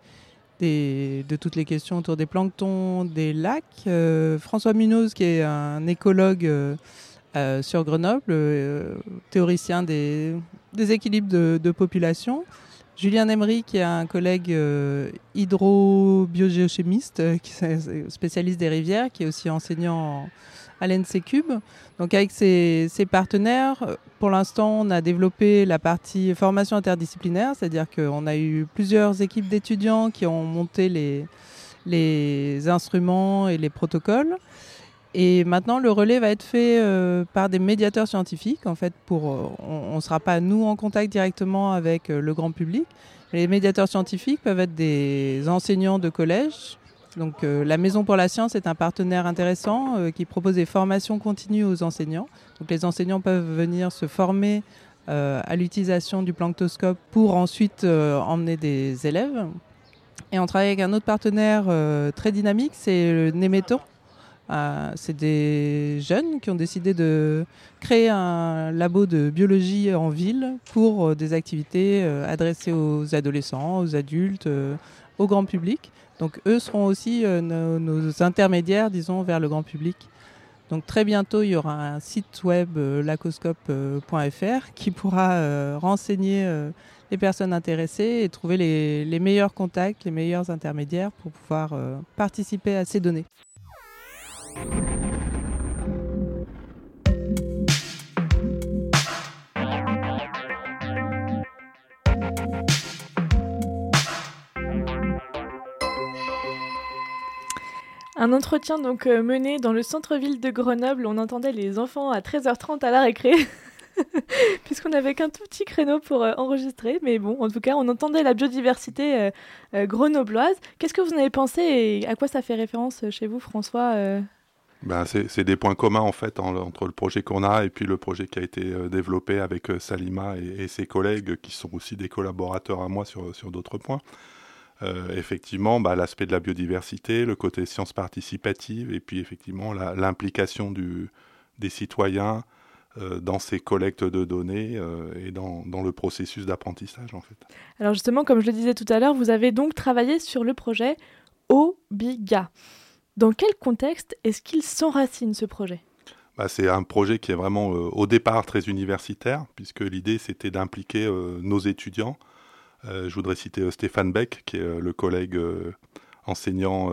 de 0.61 1.35
toutes 1.35 1.55
les 1.55 1.65
questions 1.65 1.97
autour 1.97 2.17
des 2.17 2.25
planctons, 2.25 3.05
des 3.05 3.33
lacs. 3.33 3.63
Euh, 3.87 4.39
François 4.39 4.73
Munoz, 4.73 5.13
qui 5.13 5.23
est 5.23 5.43
un 5.43 5.85
écologue 5.87 6.45
euh, 6.45 6.75
euh, 7.35 7.61
sur 7.61 7.83
Grenoble, 7.83 8.33
théoricien 9.29 9.83
des, 9.83 10.35
équilibres 10.77 11.59
de, 11.59 11.71
population. 11.71 12.45
Julien 12.95 13.27
Emery, 13.27 13.63
qui 13.63 13.77
est 13.77 13.83
un 13.83 14.05
collègue 14.05 14.55
hydrobiogéochimiste, 15.35 17.21
spécialiste 18.07 18.59
des 18.59 18.69
rivières, 18.69 19.11
qui 19.11 19.23
est 19.23 19.27
aussi 19.27 19.49
enseignant 19.49 20.29
à 20.81 20.87
l'NC 20.87 21.23
Cube. 21.25 21.51
Donc 21.99 22.13
avec 22.13 22.31
ses, 22.31 22.89
partenaires, 23.09 23.97
pour 24.19 24.29
l'instant, 24.29 24.81
on 24.81 24.89
a 24.89 25.01
développé 25.01 25.65
la 25.65 25.79
partie 25.79 26.33
formation 26.35 26.77
interdisciplinaire, 26.77 27.53
c'est-à-dire 27.57 27.85
qu'on 27.89 28.27
a 28.27 28.35
eu 28.35 28.67
plusieurs 28.73 29.21
équipes 29.21 29.47
d'étudiants 29.47 30.11
qui 30.11 30.25
ont 30.25 30.43
monté 30.43 30.89
les, 31.85 32.67
instruments 32.67 33.47
et 33.47 33.57
les 33.57 33.69
protocoles. 33.69 34.37
Et 35.17 35.45
maintenant, 35.45 35.79
le 35.79 35.89
relais 35.89 36.19
va 36.19 36.29
être 36.29 36.43
fait 36.43 36.77
euh, 36.81 37.23
par 37.33 37.47
des 37.47 37.59
médiateurs 37.59 38.05
scientifiques. 38.05 38.65
En 38.65 38.75
fait, 38.75 38.93
pour, 39.05 39.31
euh, 39.31 39.49
on 39.59 39.95
ne 39.95 40.01
sera 40.01 40.19
pas 40.19 40.41
nous 40.41 40.65
en 40.65 40.75
contact 40.75 41.09
directement 41.09 41.71
avec 41.71 42.09
euh, 42.09 42.19
le 42.19 42.33
grand 42.33 42.51
public. 42.51 42.85
Les 43.31 43.47
médiateurs 43.47 43.87
scientifiques 43.87 44.41
peuvent 44.43 44.59
être 44.59 44.75
des 44.75 45.47
enseignants 45.47 45.99
de 45.99 46.09
collège 46.09 46.77
Donc 47.17 47.43
la 47.43 47.77
Maison 47.77 48.03
pour 48.03 48.15
la 48.17 48.27
Science 48.27 48.55
est 48.55 48.67
un 48.67 48.75
partenaire 48.75 49.25
intéressant 49.25 50.11
qui 50.13 50.25
propose 50.25 50.55
des 50.55 50.65
formations 50.65 51.17
continues 51.17 51.63
aux 51.63 51.81
enseignants. 51.81 52.27
Les 52.69 52.83
enseignants 52.83 53.21
peuvent 53.21 53.55
venir 53.55 53.91
se 53.91 54.05
former 54.05 54.63
à 55.07 55.55
l'utilisation 55.55 56.23
du 56.23 56.33
planctoscope 56.33 56.97
pour 57.11 57.35
ensuite 57.35 57.85
emmener 57.85 58.57
des 58.57 59.07
élèves. 59.07 59.47
Et 60.33 60.39
on 60.39 60.45
travaille 60.45 60.67
avec 60.67 60.81
un 60.81 60.91
autre 60.91 61.05
partenaire 61.05 61.65
très 62.15 62.33
dynamique, 62.33 62.71
c'est 62.73 63.13
le 63.13 63.31
Néméton. 63.31 63.79
Euh, 64.51 64.91
c'est 64.95 65.15
des 65.15 65.99
jeunes 66.01 66.39
qui 66.39 66.51
ont 66.51 66.55
décidé 66.55 66.93
de 66.93 67.45
créer 67.79 68.09
un 68.09 68.71
labo 68.71 69.07
de 69.07 69.31
biologie 69.31 69.93
en 69.93 70.09
ville 70.09 70.57
pour 70.71 71.07
euh, 71.07 71.15
des 71.15 71.33
activités 71.33 72.03
euh, 72.03 72.31
adressées 72.31 72.71
aux 72.71 73.15
adolescents, 73.15 73.79
aux 73.79 73.95
adultes, 73.95 74.47
au 75.17 75.27
grand 75.27 75.45
public. 75.45 75.91
Donc 76.19 76.39
eux 76.47 76.59
seront 76.59 76.85
aussi 76.85 77.23
nos, 77.25 78.23
intermédiaires, 78.23 78.89
disons, 78.89 79.23
vers 79.23 79.39
le 79.39 79.49
grand 79.49 79.63
public. 79.63 79.95
Donc 80.69 80.85
très 80.85 81.03
bientôt, 81.05 81.41
il 81.41 81.49
y 81.49 81.55
aura 81.55 81.89
un 81.89 81.99
site 81.99 82.43
web 82.43 82.77
lacoscope.fr 82.77 84.71
qui 84.75 84.91
pourra 84.91 85.77
renseigner 85.77 86.49
les 87.11 87.17
personnes 87.17 87.53
intéressées 87.53 88.21
et 88.23 88.29
trouver 88.29 88.57
les 88.57 89.19
meilleurs 89.19 89.53
contacts, 89.53 90.05
les 90.05 90.11
meilleurs 90.11 90.49
intermédiaires 90.49 91.11
pour 91.11 91.31
pouvoir 91.31 91.77
participer 92.15 92.77
à 92.77 92.85
ces 92.85 92.99
données. 92.99 93.25
Un 108.17 108.31
entretien 108.31 108.79
donc 108.79 109.07
euh, 109.07 109.21
mené 109.21 109.57
dans 109.57 109.73
le 109.73 109.83
centre-ville 109.83 110.39
de 110.39 110.49
Grenoble. 110.49 111.05
On 111.05 111.17
entendait 111.17 111.51
les 111.51 111.77
enfants 111.77 112.11
à 112.11 112.21
13h30 112.21 112.85
à 112.85 112.89
la 112.89 113.01
récré, 113.01 113.33
puisqu'on 114.63 114.89
n'avait 114.89 115.15
qu'un 115.15 115.29
tout 115.29 115.43
petit 115.43 115.65
créneau 115.65 115.99
pour 115.99 116.23
euh, 116.23 116.31
enregistrer. 116.37 116.99
Mais 117.01 117.19
bon, 117.19 117.35
en 117.41 117.49
tout 117.49 117.59
cas, 117.59 117.73
on 117.75 117.89
entendait 117.89 118.23
la 118.23 118.33
biodiversité 118.33 119.31
euh, 119.73 119.85
grenobloise. 119.85 120.55
Qu'est-ce 120.79 120.93
que 120.93 121.01
vous 121.01 121.13
en 121.13 121.17
avez 121.17 121.29
pensé 121.29 121.61
et 121.61 122.07
à 122.07 122.15
quoi 122.15 122.29
ça 122.29 122.41
fait 122.41 122.55
référence 122.55 123.03
chez 123.09 123.27
vous, 123.27 123.39
François 123.39 123.95
ben, 124.83 125.03
c'est 125.05 125.43
des 125.43 125.55
points 125.55 125.73
communs 125.73 126.01
en 126.01 126.11
fait 126.11 126.39
entre 126.39 126.85
le 126.85 126.91
projet 126.91 127.23
qu'on 127.23 127.43
a 127.43 127.63
et 127.63 127.71
puis 127.71 127.85
le 127.85 127.97
projet 127.97 128.27
qui 128.27 128.37
a 128.37 128.43
été 128.43 128.61
développé 128.87 129.39
avec 129.39 129.71
Salima 129.79 130.35
et, 130.37 130.67
ses 130.67 130.85
collègues 130.85 131.37
qui 131.37 131.53
sont 131.53 131.73
aussi 131.73 131.95
des 131.95 132.07
collaborateurs 132.07 132.81
à 132.81 132.87
moi 132.87 133.03
sur, 133.03 133.35
sur 133.35 133.49
d'autres 133.49 133.79
points. 133.79 134.01
Euh, 134.81 135.15
effectivement 135.15 135.79
bah, 135.79 135.95
l'aspect 135.95 136.25
de 136.25 136.33
la 136.33 136.41
biodiversité, 136.41 137.23
le 137.23 137.37
côté 137.37 137.65
science 137.65 137.93
participative 137.93 138.93
et 138.93 138.99
puis 138.99 139.19
effectivement 139.19 139.71
l'implication 139.71 140.73
des 141.59 141.69
citoyens 141.69 142.43
euh, 142.97 143.21
dans 143.21 143.39
ces 143.39 143.61
collectes 143.61 144.03
de 144.03 144.25
données 144.25 144.75
euh, 144.75 145.13
et 145.15 145.31
dans, 145.31 145.63
dans, 145.65 145.81
le 145.81 145.93
processus 145.93 146.45
d'apprentissage 146.45 147.13
en 147.13 147.21
fait. 147.21 147.37
Alors 147.79 147.93
justement, 147.93 148.25
comme 148.25 148.41
je 148.41 148.47
le 148.47 148.51
disais 148.51 148.73
tout 148.73 148.85
à 148.89 148.99
l'heure, 148.99 149.13
vous 149.13 149.29
avez 149.29 149.53
donc 149.53 149.75
travaillé 149.75 150.19
sur 150.19 150.43
le 150.43 150.53
projet 150.53 150.97
OBIGA. 151.47 152.49
Dans 153.15 153.31
quel 153.31 153.55
contexte 153.55 154.17
est-ce 154.25 154.41
qu'il 154.41 154.61
s'enracine 154.61 155.33
ce 155.33 155.45
projet? 155.45 155.79
Bah, 156.37 156.49
c'est 156.49 156.67
un 156.67 156.83
projet 156.83 157.17
qui 157.17 157.31
est 157.31 157.35
vraiment 157.35 157.69
au 157.69 158.07
départ 158.07 158.45
très 158.45 158.59
universitaire, 158.63 159.45
puisque 159.55 159.79
l'idée 159.79 160.17
c'était 160.17 160.51
d'impliquer 160.51 161.09
nos 161.41 161.59
étudiants 161.59 162.17
je 162.87 163.13
voudrais 163.13 163.35
citer 163.35 163.61
euh, 163.61 163.71
Stéphane 163.71 164.11
Beck, 164.11 164.43
qui 164.45 164.57
est 164.57 164.61
euh, 164.61 164.79
le 164.79 164.93
collègue 164.93 165.39
enseignant 166.27 166.91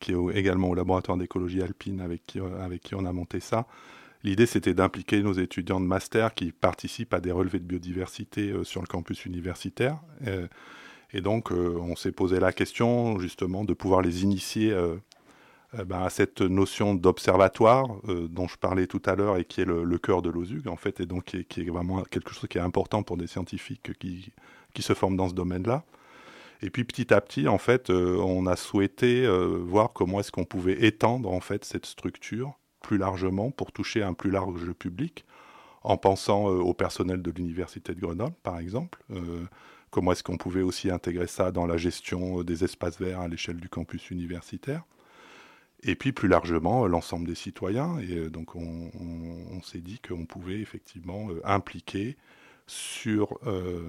qui 0.00 0.12
est 0.12 0.16
également 0.34 0.70
au 0.70 0.74
laboratoire 0.74 1.16
d'écologie 1.16 1.62
alpine 1.62 2.00
avec 2.00 2.26
qui, 2.26 2.40
avec 2.40 2.82
qui 2.82 2.96
on 2.96 3.04
a 3.04 3.12
monté 3.12 3.38
ça. 3.38 3.68
L'idée, 4.24 4.46
c'était 4.46 4.74
d'impliquer 4.74 5.22
nos 5.22 5.34
étudiants 5.34 5.80
de 5.80 5.86
master 5.86 6.34
qui 6.34 6.50
participent 6.50 7.14
à 7.14 7.20
des 7.20 7.30
relevés 7.30 7.60
de 7.60 7.64
biodiversité 7.64 8.52
sur 8.64 8.80
le 8.80 8.88
campus 8.88 9.24
universitaire. 9.24 10.00
et 11.12 11.20
donc, 11.20 11.52
on 11.52 11.94
s'est 11.94 12.10
posé 12.10 12.40
la 12.40 12.52
question, 12.52 13.20
justement, 13.20 13.62
de 13.62 13.72
pouvoir 13.72 14.02
les 14.02 14.24
initier 14.24 14.76
ben, 15.72 16.02
à 16.02 16.10
cette 16.10 16.40
notion 16.40 16.96
d'observatoire 16.96 17.86
dont 18.08 18.48
je 18.48 18.56
parlais 18.56 18.88
tout 18.88 19.02
à 19.06 19.14
l'heure 19.14 19.36
et 19.36 19.44
qui 19.44 19.60
est 19.60 19.64
le, 19.64 19.98
cœur 19.98 20.22
de 20.22 20.30
l'OSUG, 20.30 20.66
en 20.66 20.76
fait, 20.76 20.98
et 20.98 21.06
donc 21.06 21.36
qui 21.46 21.60
est, 21.60 21.70
vraiment 21.70 22.02
quelque 22.02 22.32
chose 22.32 22.48
qui 22.50 22.58
est 22.58 22.62
important 22.62 23.04
pour 23.04 23.16
des 23.16 23.28
scientifiques 23.28 23.96
qui, 24.00 24.32
qui 24.76 24.82
se 24.82 24.92
forment 24.92 25.16
dans 25.16 25.30
ce 25.30 25.34
domaine-là. 25.34 25.84
Et 26.62 26.70
puis 26.70 26.84
petit 26.84 27.12
à 27.12 27.20
petit, 27.20 27.48
en 27.48 27.58
fait, 27.58 27.90
euh, 27.90 28.18
on 28.18 28.46
a 28.46 28.56
souhaité 28.56 29.24
euh, 29.24 29.58
voir 29.58 29.92
comment 29.92 30.20
est-ce 30.20 30.30
qu'on 30.30 30.44
pouvait 30.44 30.84
étendre 30.84 31.30
en 31.30 31.40
fait 31.40 31.64
cette 31.64 31.86
structure 31.86 32.58
plus 32.82 32.98
largement 32.98 33.50
pour 33.50 33.72
toucher 33.72 34.02
un 34.02 34.12
plus 34.12 34.30
large 34.30 34.72
public, 34.72 35.24
en 35.82 35.96
pensant 35.96 36.50
euh, 36.50 36.58
au 36.58 36.74
personnel 36.74 37.22
de 37.22 37.30
l'université 37.30 37.94
de 37.94 38.00
Grenoble, 38.00 38.34
par 38.42 38.58
exemple. 38.58 39.02
comment 39.90 40.12
est-ce 40.12 40.22
qu'on 40.22 40.36
pouvait 40.36 40.62
aussi 40.62 40.90
intégrer 40.90 41.26
ça 41.26 41.50
dans 41.50 41.66
la 41.66 41.78
gestion 41.78 42.42
des 42.42 42.64
espaces 42.64 43.00
verts 43.00 43.20
à 43.20 43.28
l'échelle 43.28 43.56
du 43.56 43.70
campus 43.70 44.10
universitaire 44.10 44.82
et 45.82 45.94
puis 45.94 46.12
plus 46.12 46.28
largement 46.28 46.86
l'ensemble 46.86 47.26
des 47.26 47.34
citoyens. 47.34 47.98
Et 47.98 48.28
donc 48.28 48.56
on, 48.56 48.90
on 49.52 49.62
s'est 49.62 49.80
dit 49.80 50.00
qu'on 50.00 50.26
pouvait 50.26 50.60
effectivement 50.60 51.28
impliquer 51.44 52.16
sur 52.66 53.38
euh, 53.46 53.80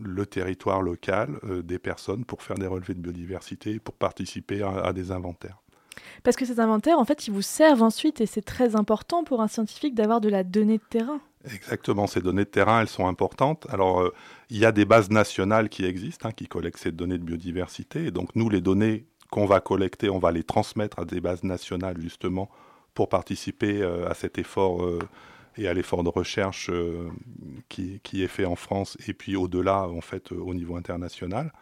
le 0.00 0.26
territoire 0.26 0.80
local 0.80 1.38
euh, 1.44 1.62
des 1.62 1.78
personnes 1.78 2.24
pour 2.24 2.42
faire 2.42 2.56
des 2.56 2.66
relevés 2.66 2.94
de 2.94 3.00
biodiversité, 3.00 3.78
pour 3.78 3.94
participer 3.94 4.62
à, 4.62 4.92
des 4.92 5.12
inventaires. 5.12 5.58
Parce 6.22 6.36
que 6.36 6.46
ces 6.46 6.58
inventaires, 6.58 6.98
en 6.98 7.04
fait, 7.04 7.26
ils 7.26 7.32
vous 7.32 7.42
servent 7.42 7.82
ensuite, 7.82 8.20
et 8.20 8.26
c'est 8.26 8.42
très 8.42 8.76
important 8.76 9.24
pour 9.24 9.42
un 9.42 9.48
scientifique 9.48 9.94
d'avoir 9.94 10.20
de 10.20 10.28
la 10.28 10.42
donnée 10.42 10.78
de 10.78 10.82
terrain. 10.88 11.20
Exactement, 11.44 12.06
ces 12.06 12.20
données 12.20 12.44
de 12.44 12.50
terrain, 12.50 12.80
elles 12.80 12.88
sont 12.88 13.06
importantes. 13.06 13.66
Alors, 13.68 14.00
euh, 14.00 14.14
il 14.48 14.58
y 14.58 14.64
a 14.64 14.72
des 14.72 14.84
bases 14.84 15.10
nationales 15.10 15.68
qui 15.68 15.84
existent, 15.84 16.28
hein, 16.28 16.32
qui 16.32 16.46
collectent 16.46 16.78
ces 16.78 16.92
données 16.92 17.18
de 17.18 17.24
biodiversité. 17.24 18.06
Et 18.06 18.10
donc, 18.10 18.34
nous, 18.34 18.48
les 18.48 18.60
données 18.60 19.06
qu'on 19.30 19.44
va 19.44 19.60
collecter, 19.60 20.08
on 20.08 20.18
va 20.18 20.32
les 20.32 20.44
transmettre 20.44 20.98
à 20.98 21.04
des 21.04 21.20
bases 21.20 21.44
nationales, 21.44 22.00
justement, 22.00 22.48
pour 22.94 23.10
participer 23.10 23.82
à 23.82 24.14
cet 24.14 24.38
effort 24.38 24.82
et 25.58 25.68
à 25.68 25.74
l'effort 25.74 26.04
de 26.04 26.08
recherche 26.08 26.70
euh, 26.70 27.10
qui, 27.68 28.00
est 28.14 28.28
fait 28.28 28.44
en 28.44 28.56
France 28.56 28.96
et 29.06 29.12
puis 29.12 29.36
au-delà, 29.36 29.88
en 29.88 30.00
fait, 30.00 30.32
au 30.32 30.54
niveau 30.54 30.76
international. 30.76 31.52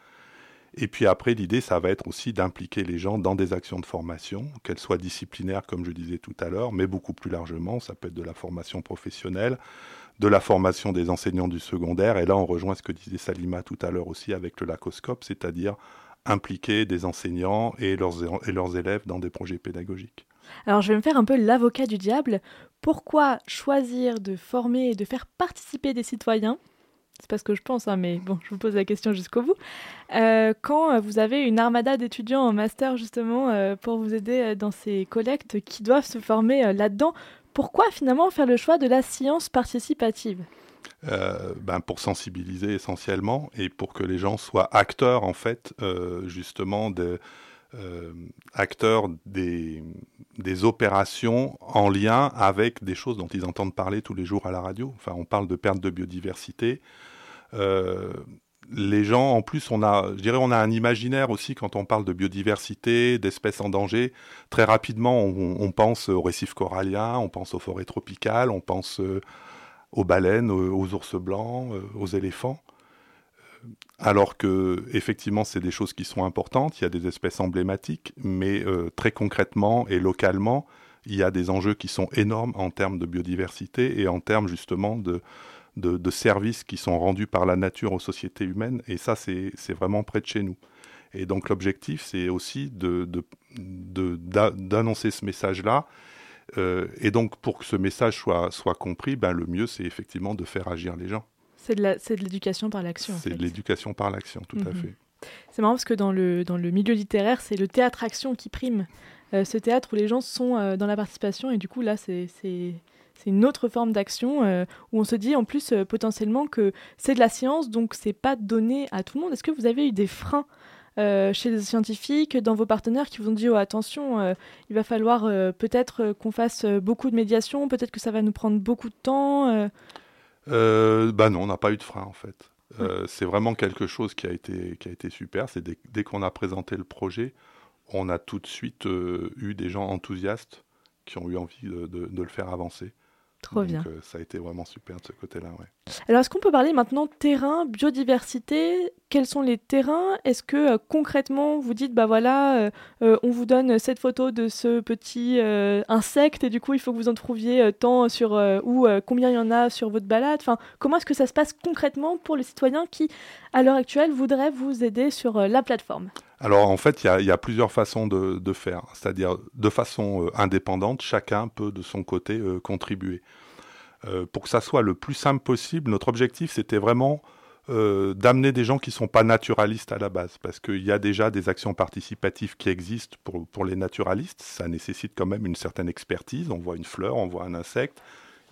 Et 0.78 0.88
puis 0.88 1.06
après, 1.06 1.32
l'idée, 1.32 1.62
ça 1.62 1.78
va 1.78 1.88
être 1.88 2.06
aussi 2.06 2.34
d'impliquer 2.34 2.84
les 2.84 2.98
gens 2.98 3.16
dans 3.16 3.34
des 3.34 3.54
actions 3.54 3.80
de 3.80 3.86
formation, 3.86 4.46
qu'elles 4.62 4.78
soient 4.78 4.98
disciplinaires, 4.98 5.62
comme 5.66 5.86
je 5.86 5.90
disais 5.90 6.18
tout 6.18 6.36
à 6.38 6.50
l'heure, 6.50 6.72
mais 6.72 6.86
beaucoup 6.86 7.14
plus 7.14 7.30
largement. 7.30 7.80
Ça 7.80 7.94
peut 7.94 8.08
être 8.08 8.14
de 8.14 8.22
la 8.22 8.34
formation 8.34 8.82
professionnelle, 8.82 9.56
de 10.20 10.28
la 10.28 10.40
formation 10.40 10.92
des 10.92 11.08
enseignants 11.08 11.48
du 11.48 11.60
secondaire. 11.60 12.18
Et 12.18 12.26
là, 12.26 12.36
on 12.36 12.44
rejoint 12.44 12.74
ce 12.74 12.82
que 12.82 12.92
disait 12.92 13.16
Salima 13.16 13.62
tout 13.62 13.78
à 13.80 13.90
l'heure 13.90 14.08
aussi 14.08 14.34
avec 14.34 14.60
le 14.60 14.66
lacoscope, 14.66 15.24
c'est-à-dire 15.24 15.76
impliquer 16.26 16.84
des 16.84 17.06
enseignants 17.06 17.74
et 17.78 17.96
leurs 17.96 18.76
élèves 18.76 19.06
dans 19.06 19.18
des 19.18 19.30
projets 19.30 19.58
pédagogiques. 19.58 20.26
Alors 20.66 20.82
je 20.82 20.88
vais 20.88 20.96
me 20.96 21.02
faire 21.02 21.16
un 21.16 21.24
peu 21.24 21.36
l'avocat 21.36 21.86
du 21.86 21.98
diable. 21.98 22.40
Pourquoi 22.80 23.38
choisir 23.46 24.20
de 24.20 24.36
former 24.36 24.90
et 24.90 24.94
de 24.94 25.04
faire 25.04 25.26
participer 25.26 25.94
des 25.94 26.02
citoyens 26.02 26.58
c'est 27.20 27.30
pas 27.30 27.38
ce 27.38 27.44
que 27.44 27.54
je 27.54 27.62
pense, 27.62 27.88
hein, 27.88 27.96
mais 27.96 28.18
bon, 28.18 28.38
je 28.44 28.50
vous 28.50 28.58
pose 28.58 28.74
la 28.74 28.84
question 28.84 29.12
jusqu'au 29.12 29.42
bout. 29.42 29.54
Euh, 30.14 30.52
quand 30.60 31.00
vous 31.00 31.18
avez 31.18 31.42
une 31.42 31.58
armada 31.58 31.96
d'étudiants 31.96 32.42
en 32.42 32.52
master 32.52 32.96
justement 32.96 33.48
euh, 33.48 33.74
pour 33.74 33.98
vous 33.98 34.12
aider 34.14 34.40
euh, 34.40 34.54
dans 34.54 34.70
ces 34.70 35.06
collectes 35.08 35.60
qui 35.60 35.82
doivent 35.82 36.04
se 36.04 36.18
former 36.18 36.72
là-dedans, 36.74 37.14
pourquoi 37.54 37.86
finalement 37.90 38.30
faire 38.30 38.46
le 38.46 38.56
choix 38.56 38.76
de 38.76 38.86
la 38.86 39.02
science 39.02 39.48
participative? 39.48 40.44
Ben 41.02 41.80
pour 41.80 42.00
sensibiliser 42.00 42.74
essentiellement 42.74 43.48
et 43.56 43.68
pour 43.68 43.92
que 43.92 44.02
les 44.02 44.18
gens 44.18 44.36
soient 44.36 44.68
acteurs 44.72 45.22
en 45.22 45.34
fait 45.34 45.72
justement 46.24 46.90
de, 46.90 47.20
euh, 47.74 48.12
acteurs 48.54 49.08
des, 49.26 49.82
des, 50.38 50.64
opérations 50.64 51.58
en 51.60 51.88
lien 51.88 52.30
avec 52.36 52.84
des 52.84 52.94
choses 52.94 53.16
dont 53.16 53.26
ils 53.26 53.44
entendent 53.44 53.74
parler 53.74 54.02
tous 54.02 54.14
les 54.14 54.24
jours 54.24 54.46
à 54.46 54.52
la 54.52 54.60
radio. 54.60 54.94
On 55.06 55.24
parle 55.24 55.48
de 55.48 55.56
perte 55.56 55.80
de 55.80 55.90
biodiversité. 55.90 56.80
Euh, 57.54 58.12
les 58.70 59.04
gens, 59.04 59.32
en 59.32 59.42
plus, 59.42 59.70
on 59.70 59.82
a 59.82 60.12
un 60.12 60.70
imaginaire 60.70 61.30
aussi 61.30 61.54
quand 61.54 61.76
on 61.76 61.84
parle 61.84 62.04
de 62.04 62.12
biodiversité, 62.12 63.18
d'espèces 63.18 63.60
en 63.60 63.68
danger. 63.68 64.12
Très 64.48 64.64
rapidement, 64.64 65.24
on, 65.24 65.70
pense 65.72 66.08
aux 66.08 66.22
récifs 66.22 66.54
coralliens, 66.54 67.18
on 67.18 67.28
pense 67.28 67.52
aux 67.52 67.58
forêts 67.58 67.84
tropicales, 67.84 68.50
on 68.50 68.60
pense 68.60 69.00
euh, 69.00 69.20
aux 69.92 70.04
baleines, 70.04 70.50
aux 70.50 70.94
ours 70.94 71.14
blancs, 71.16 71.72
aux 71.94 72.06
éléphants 72.06 72.60
alors 73.98 74.36
que 74.36 74.84
effectivement 74.92 75.44
c'est 75.44 75.60
des 75.60 75.70
choses 75.70 75.92
qui 75.92 76.04
sont 76.04 76.24
importantes, 76.24 76.80
il 76.80 76.84
y 76.84 76.86
a 76.86 76.90
des 76.90 77.06
espèces 77.06 77.40
emblématiques, 77.40 78.12
mais 78.16 78.64
euh, 78.64 78.90
très 78.94 79.12
concrètement 79.12 79.86
et 79.88 79.98
localement, 79.98 80.66
il 81.06 81.14
y 81.14 81.22
a 81.22 81.30
des 81.30 81.50
enjeux 81.50 81.74
qui 81.74 81.88
sont 81.88 82.08
énormes 82.12 82.52
en 82.56 82.70
termes 82.70 82.98
de 82.98 83.06
biodiversité 83.06 84.00
et 84.00 84.08
en 84.08 84.20
termes 84.20 84.48
justement 84.48 84.96
de, 84.96 85.22
services 86.10 86.64
qui 86.64 86.76
sont 86.76 86.98
rendus 86.98 87.26
par 87.26 87.46
la 87.46 87.56
nature 87.56 87.92
aux 87.92 88.00
sociétés 88.00 88.44
humaines, 88.44 88.82
et 88.86 88.96
ça 88.96 89.14
c'est 89.16 89.72
vraiment 89.72 90.02
près 90.02 90.20
de 90.20 90.26
chez 90.26 90.42
nous. 90.42 90.56
Et 91.14 91.24
donc 91.24 91.48
l'objectif, 91.48 92.02
c'est 92.02 92.28
aussi 92.28 92.70
d'annoncer 93.54 95.10
ce 95.10 95.24
message-là. 95.24 95.86
Euh, 96.58 96.88
et 97.00 97.10
donc 97.10 97.36
pour 97.36 97.58
que 97.58 97.64
ce 97.64 97.76
message 97.76 98.16
soit, 98.18 98.50
soit 98.50 98.74
compris, 98.74 99.16
ben, 99.16 99.32
le 99.32 99.46
mieux, 99.46 99.66
c'est 99.66 99.84
effectivement 99.84 100.34
de 100.34 100.44
faire 100.44 100.68
agir 100.68 100.94
les 100.96 101.08
gens. 101.08 101.26
C'est 101.66 102.16
de 102.16 102.22
l'éducation 102.22 102.70
par 102.70 102.82
l'action. 102.82 103.14
C'est 103.18 103.30
de 103.30 103.42
l'éducation 103.42 103.94
par 103.94 104.10
l'action, 104.10 104.42
tout 104.48 104.58
à 104.58 104.70
mhm. 104.70 104.74
fait. 104.74 104.94
C'est 105.50 105.62
marrant 105.62 105.74
parce 105.74 105.84
que 105.84 105.94
dans 105.94 106.12
le, 106.12 106.44
dans 106.44 106.56
le 106.56 106.70
milieu 106.70 106.94
littéraire, 106.94 107.40
c'est 107.40 107.56
le 107.56 107.66
théâtre-action 107.66 108.34
qui 108.34 108.48
prime. 108.48 108.86
Euh, 109.34 109.44
ce 109.44 109.58
théâtre 109.58 109.88
où 109.92 109.96
les 109.96 110.06
gens 110.06 110.20
sont 110.20 110.56
euh, 110.56 110.76
dans 110.76 110.86
la 110.86 110.94
participation 110.94 111.50
et 111.50 111.58
du 111.58 111.68
coup 111.68 111.80
là, 111.80 111.96
c'est 111.96 112.28
une 113.26 113.44
autre 113.44 113.68
forme 113.68 113.92
d'action 113.92 114.42
où 114.92 115.00
on 115.00 115.04
se 115.04 115.16
dit 115.16 115.34
en 115.34 115.42
plus 115.44 115.74
potentiellement 115.88 116.46
que 116.46 116.72
c'est 116.96 117.14
de 117.14 117.18
la 117.18 117.28
science, 117.28 117.70
donc 117.70 117.94
c'est 117.94 118.12
pas 118.12 118.36
donné 118.36 118.86
à 118.92 119.02
tout 119.02 119.18
le 119.18 119.24
monde. 119.24 119.32
Est-ce 119.32 119.42
que 119.42 119.50
vous 119.50 119.66
avez 119.66 119.88
eu 119.88 119.92
des 119.92 120.06
freins 120.06 120.46
euh, 120.98 121.34
chez 121.34 121.50
les 121.50 121.60
scientifiques, 121.60 122.38
dans 122.38 122.54
vos 122.54 122.64
partenaires 122.64 123.10
qui 123.10 123.18
vous 123.18 123.28
ont 123.28 123.34
dit 123.34 123.50
oh, 123.50 123.54
attention, 123.54 124.18
euh, 124.18 124.32
il 124.70 124.74
va 124.74 124.82
falloir 124.82 125.26
euh, 125.26 125.52
peut-être 125.52 126.14
qu'on 126.18 126.30
fasse 126.30 126.64
beaucoup 126.64 127.10
de 127.10 127.16
médiation, 127.16 127.68
peut-être 127.68 127.90
que 127.90 128.00
ça 128.00 128.10
va 128.10 128.22
nous 128.22 128.32
prendre 128.32 128.58
beaucoup 128.58 128.88
de 128.88 128.94
temps 129.02 129.68
Bah 130.46 131.30
non, 131.30 131.42
on 131.42 131.46
n'a 131.46 131.56
pas 131.56 131.72
eu 131.72 131.76
de 131.76 131.82
frein 131.82 132.02
en 132.02 132.12
fait. 132.12 132.50
c'est 133.06 133.24
vraiment 133.24 133.54
quelque 133.54 133.86
chose 133.86 134.14
qui 134.14 134.26
a 134.26 134.32
été, 134.32 134.76
qui 134.76 134.88
a 134.88 134.92
été 134.92 135.10
super. 135.10 135.48
C'est 135.48 135.62
dès, 135.62 136.04
qu'on 136.04 136.22
a 136.22 136.30
présenté 136.30 136.76
le 136.76 136.84
projet, 136.84 137.34
on 137.92 138.08
a 138.08 138.18
tout 138.18 138.38
de 138.38 138.46
suite 138.46 138.86
eu 138.86 139.54
des 139.54 139.68
gens 139.68 139.86
enthousiastes 139.86 140.64
qui 141.04 141.18
ont 141.18 141.28
eu 141.28 141.36
envie 141.36 141.62
de 141.62 142.22
le 142.22 142.28
faire 142.28 142.48
avancer. 142.48 142.92
Trop 143.42 143.62
bien. 143.62 143.84
Euh, 143.86 144.00
ça 144.02 144.18
a 144.18 144.20
été 144.20 144.38
vraiment 144.38 144.64
super 144.64 144.96
de 144.96 145.06
ce 145.06 145.12
côté-là. 145.12 145.50
Ouais. 145.58 145.66
Alors, 146.08 146.20
est-ce 146.20 146.30
qu'on 146.30 146.40
peut 146.40 146.50
parler 146.50 146.72
maintenant 146.72 147.06
terrain, 147.06 147.64
biodiversité 147.64 148.92
Quels 149.08 149.26
sont 149.26 149.40
les 149.40 149.56
terrains? 149.56 150.18
Est-ce 150.24 150.42
que 150.42 150.74
euh, 150.74 150.78
concrètement, 150.88 151.58
vous 151.58 151.74
dites, 151.74 151.94
bah 151.94 152.06
voilà, 152.06 152.70
euh, 153.02 153.16
on 153.22 153.30
vous 153.30 153.46
donne 153.46 153.78
cette 153.78 153.98
photo 153.98 154.30
de 154.30 154.48
ce 154.48 154.80
petit 154.80 155.40
insecte 155.88 156.44
et 156.44 156.50
du 156.50 156.60
coup, 156.60 156.74
il 156.74 156.80
faut 156.80 156.92
que 156.92 156.96
vous 156.98 157.08
en 157.08 157.14
trouviez 157.14 157.72
tant 157.72 158.08
sur 158.08 158.32
ou 158.64 158.86
combien 159.06 159.30
il 159.30 159.34
y 159.34 159.38
en 159.38 159.50
a 159.50 159.70
sur 159.70 159.90
votre 159.90 160.06
balade? 160.06 160.38
Enfin, 160.40 160.58
comment 160.78 160.96
est-ce 160.96 161.06
que 161.06 161.14
ça 161.14 161.26
se 161.26 161.32
passe 161.32 161.52
concrètement 161.52 162.18
pour 162.18 162.36
les 162.36 162.42
citoyens 162.42 162.86
qui, 162.90 163.08
à 163.52 163.62
l'heure 163.62 163.76
actuelle, 163.76 164.12
voudraient 164.12 164.50
vous 164.50 164.84
aider 164.84 165.10
sur 165.10 165.40
la 165.48 165.62
plateforme? 165.62 166.10
Alors 166.38 166.68
en 166.68 166.76
fait, 166.76 167.02
il 167.02 167.24
y, 167.24 167.30
a 167.30 167.38
plusieurs 167.38 167.72
façons 167.72 168.06
de, 168.06 168.52
faire, 168.52 168.82
c'est-à-dire 168.92 169.36
de 169.54 169.70
façon 169.70 170.26
euh, 170.26 170.30
indépendante, 170.34 171.00
chacun 171.00 171.48
peut 171.48 171.72
de 171.72 171.82
son 171.82 172.02
côté 172.02 172.38
euh, 172.38 172.60
contribuer. 172.60 173.22
Euh, 174.04 174.26
pour 174.30 174.42
que 174.42 174.50
ça 174.50 174.60
soit 174.60 174.82
le 174.82 174.94
plus 174.94 175.14
simple 175.14 175.42
possible, 175.42 175.90
notre 175.90 176.08
objectif 176.08 176.52
c'était 176.52 176.76
vraiment 176.76 177.22
d'amener 177.68 178.52
des 178.52 178.64
gens 178.64 178.78
qui 178.78 178.90
ne 178.90 178.94
sont 178.94 179.08
pas 179.08 179.24
naturalistes 179.24 179.92
à 179.92 179.98
la 179.98 180.08
base, 180.08 180.38
parce 180.40 180.60
qu'il 180.60 180.84
y 180.84 180.92
a 180.92 180.98
déjà 180.98 181.30
des 181.30 181.48
actions 181.48 181.74
participatives 181.74 182.56
qui 182.56 182.68
existent 182.68 183.16
pour, 183.24 183.46
pour 183.48 183.64
les 183.64 183.76
naturalistes, 183.76 184.42
ça 184.42 184.68
nécessite 184.68 185.12
quand 185.16 185.26
même 185.26 185.46
une 185.46 185.56
certaine 185.56 185.88
expertise, 185.88 186.50
on 186.50 186.58
voit 186.58 186.76
une 186.76 186.84
fleur, 186.84 187.16
on 187.16 187.26
voit 187.26 187.44
un 187.44 187.54
insecte, 187.54 188.00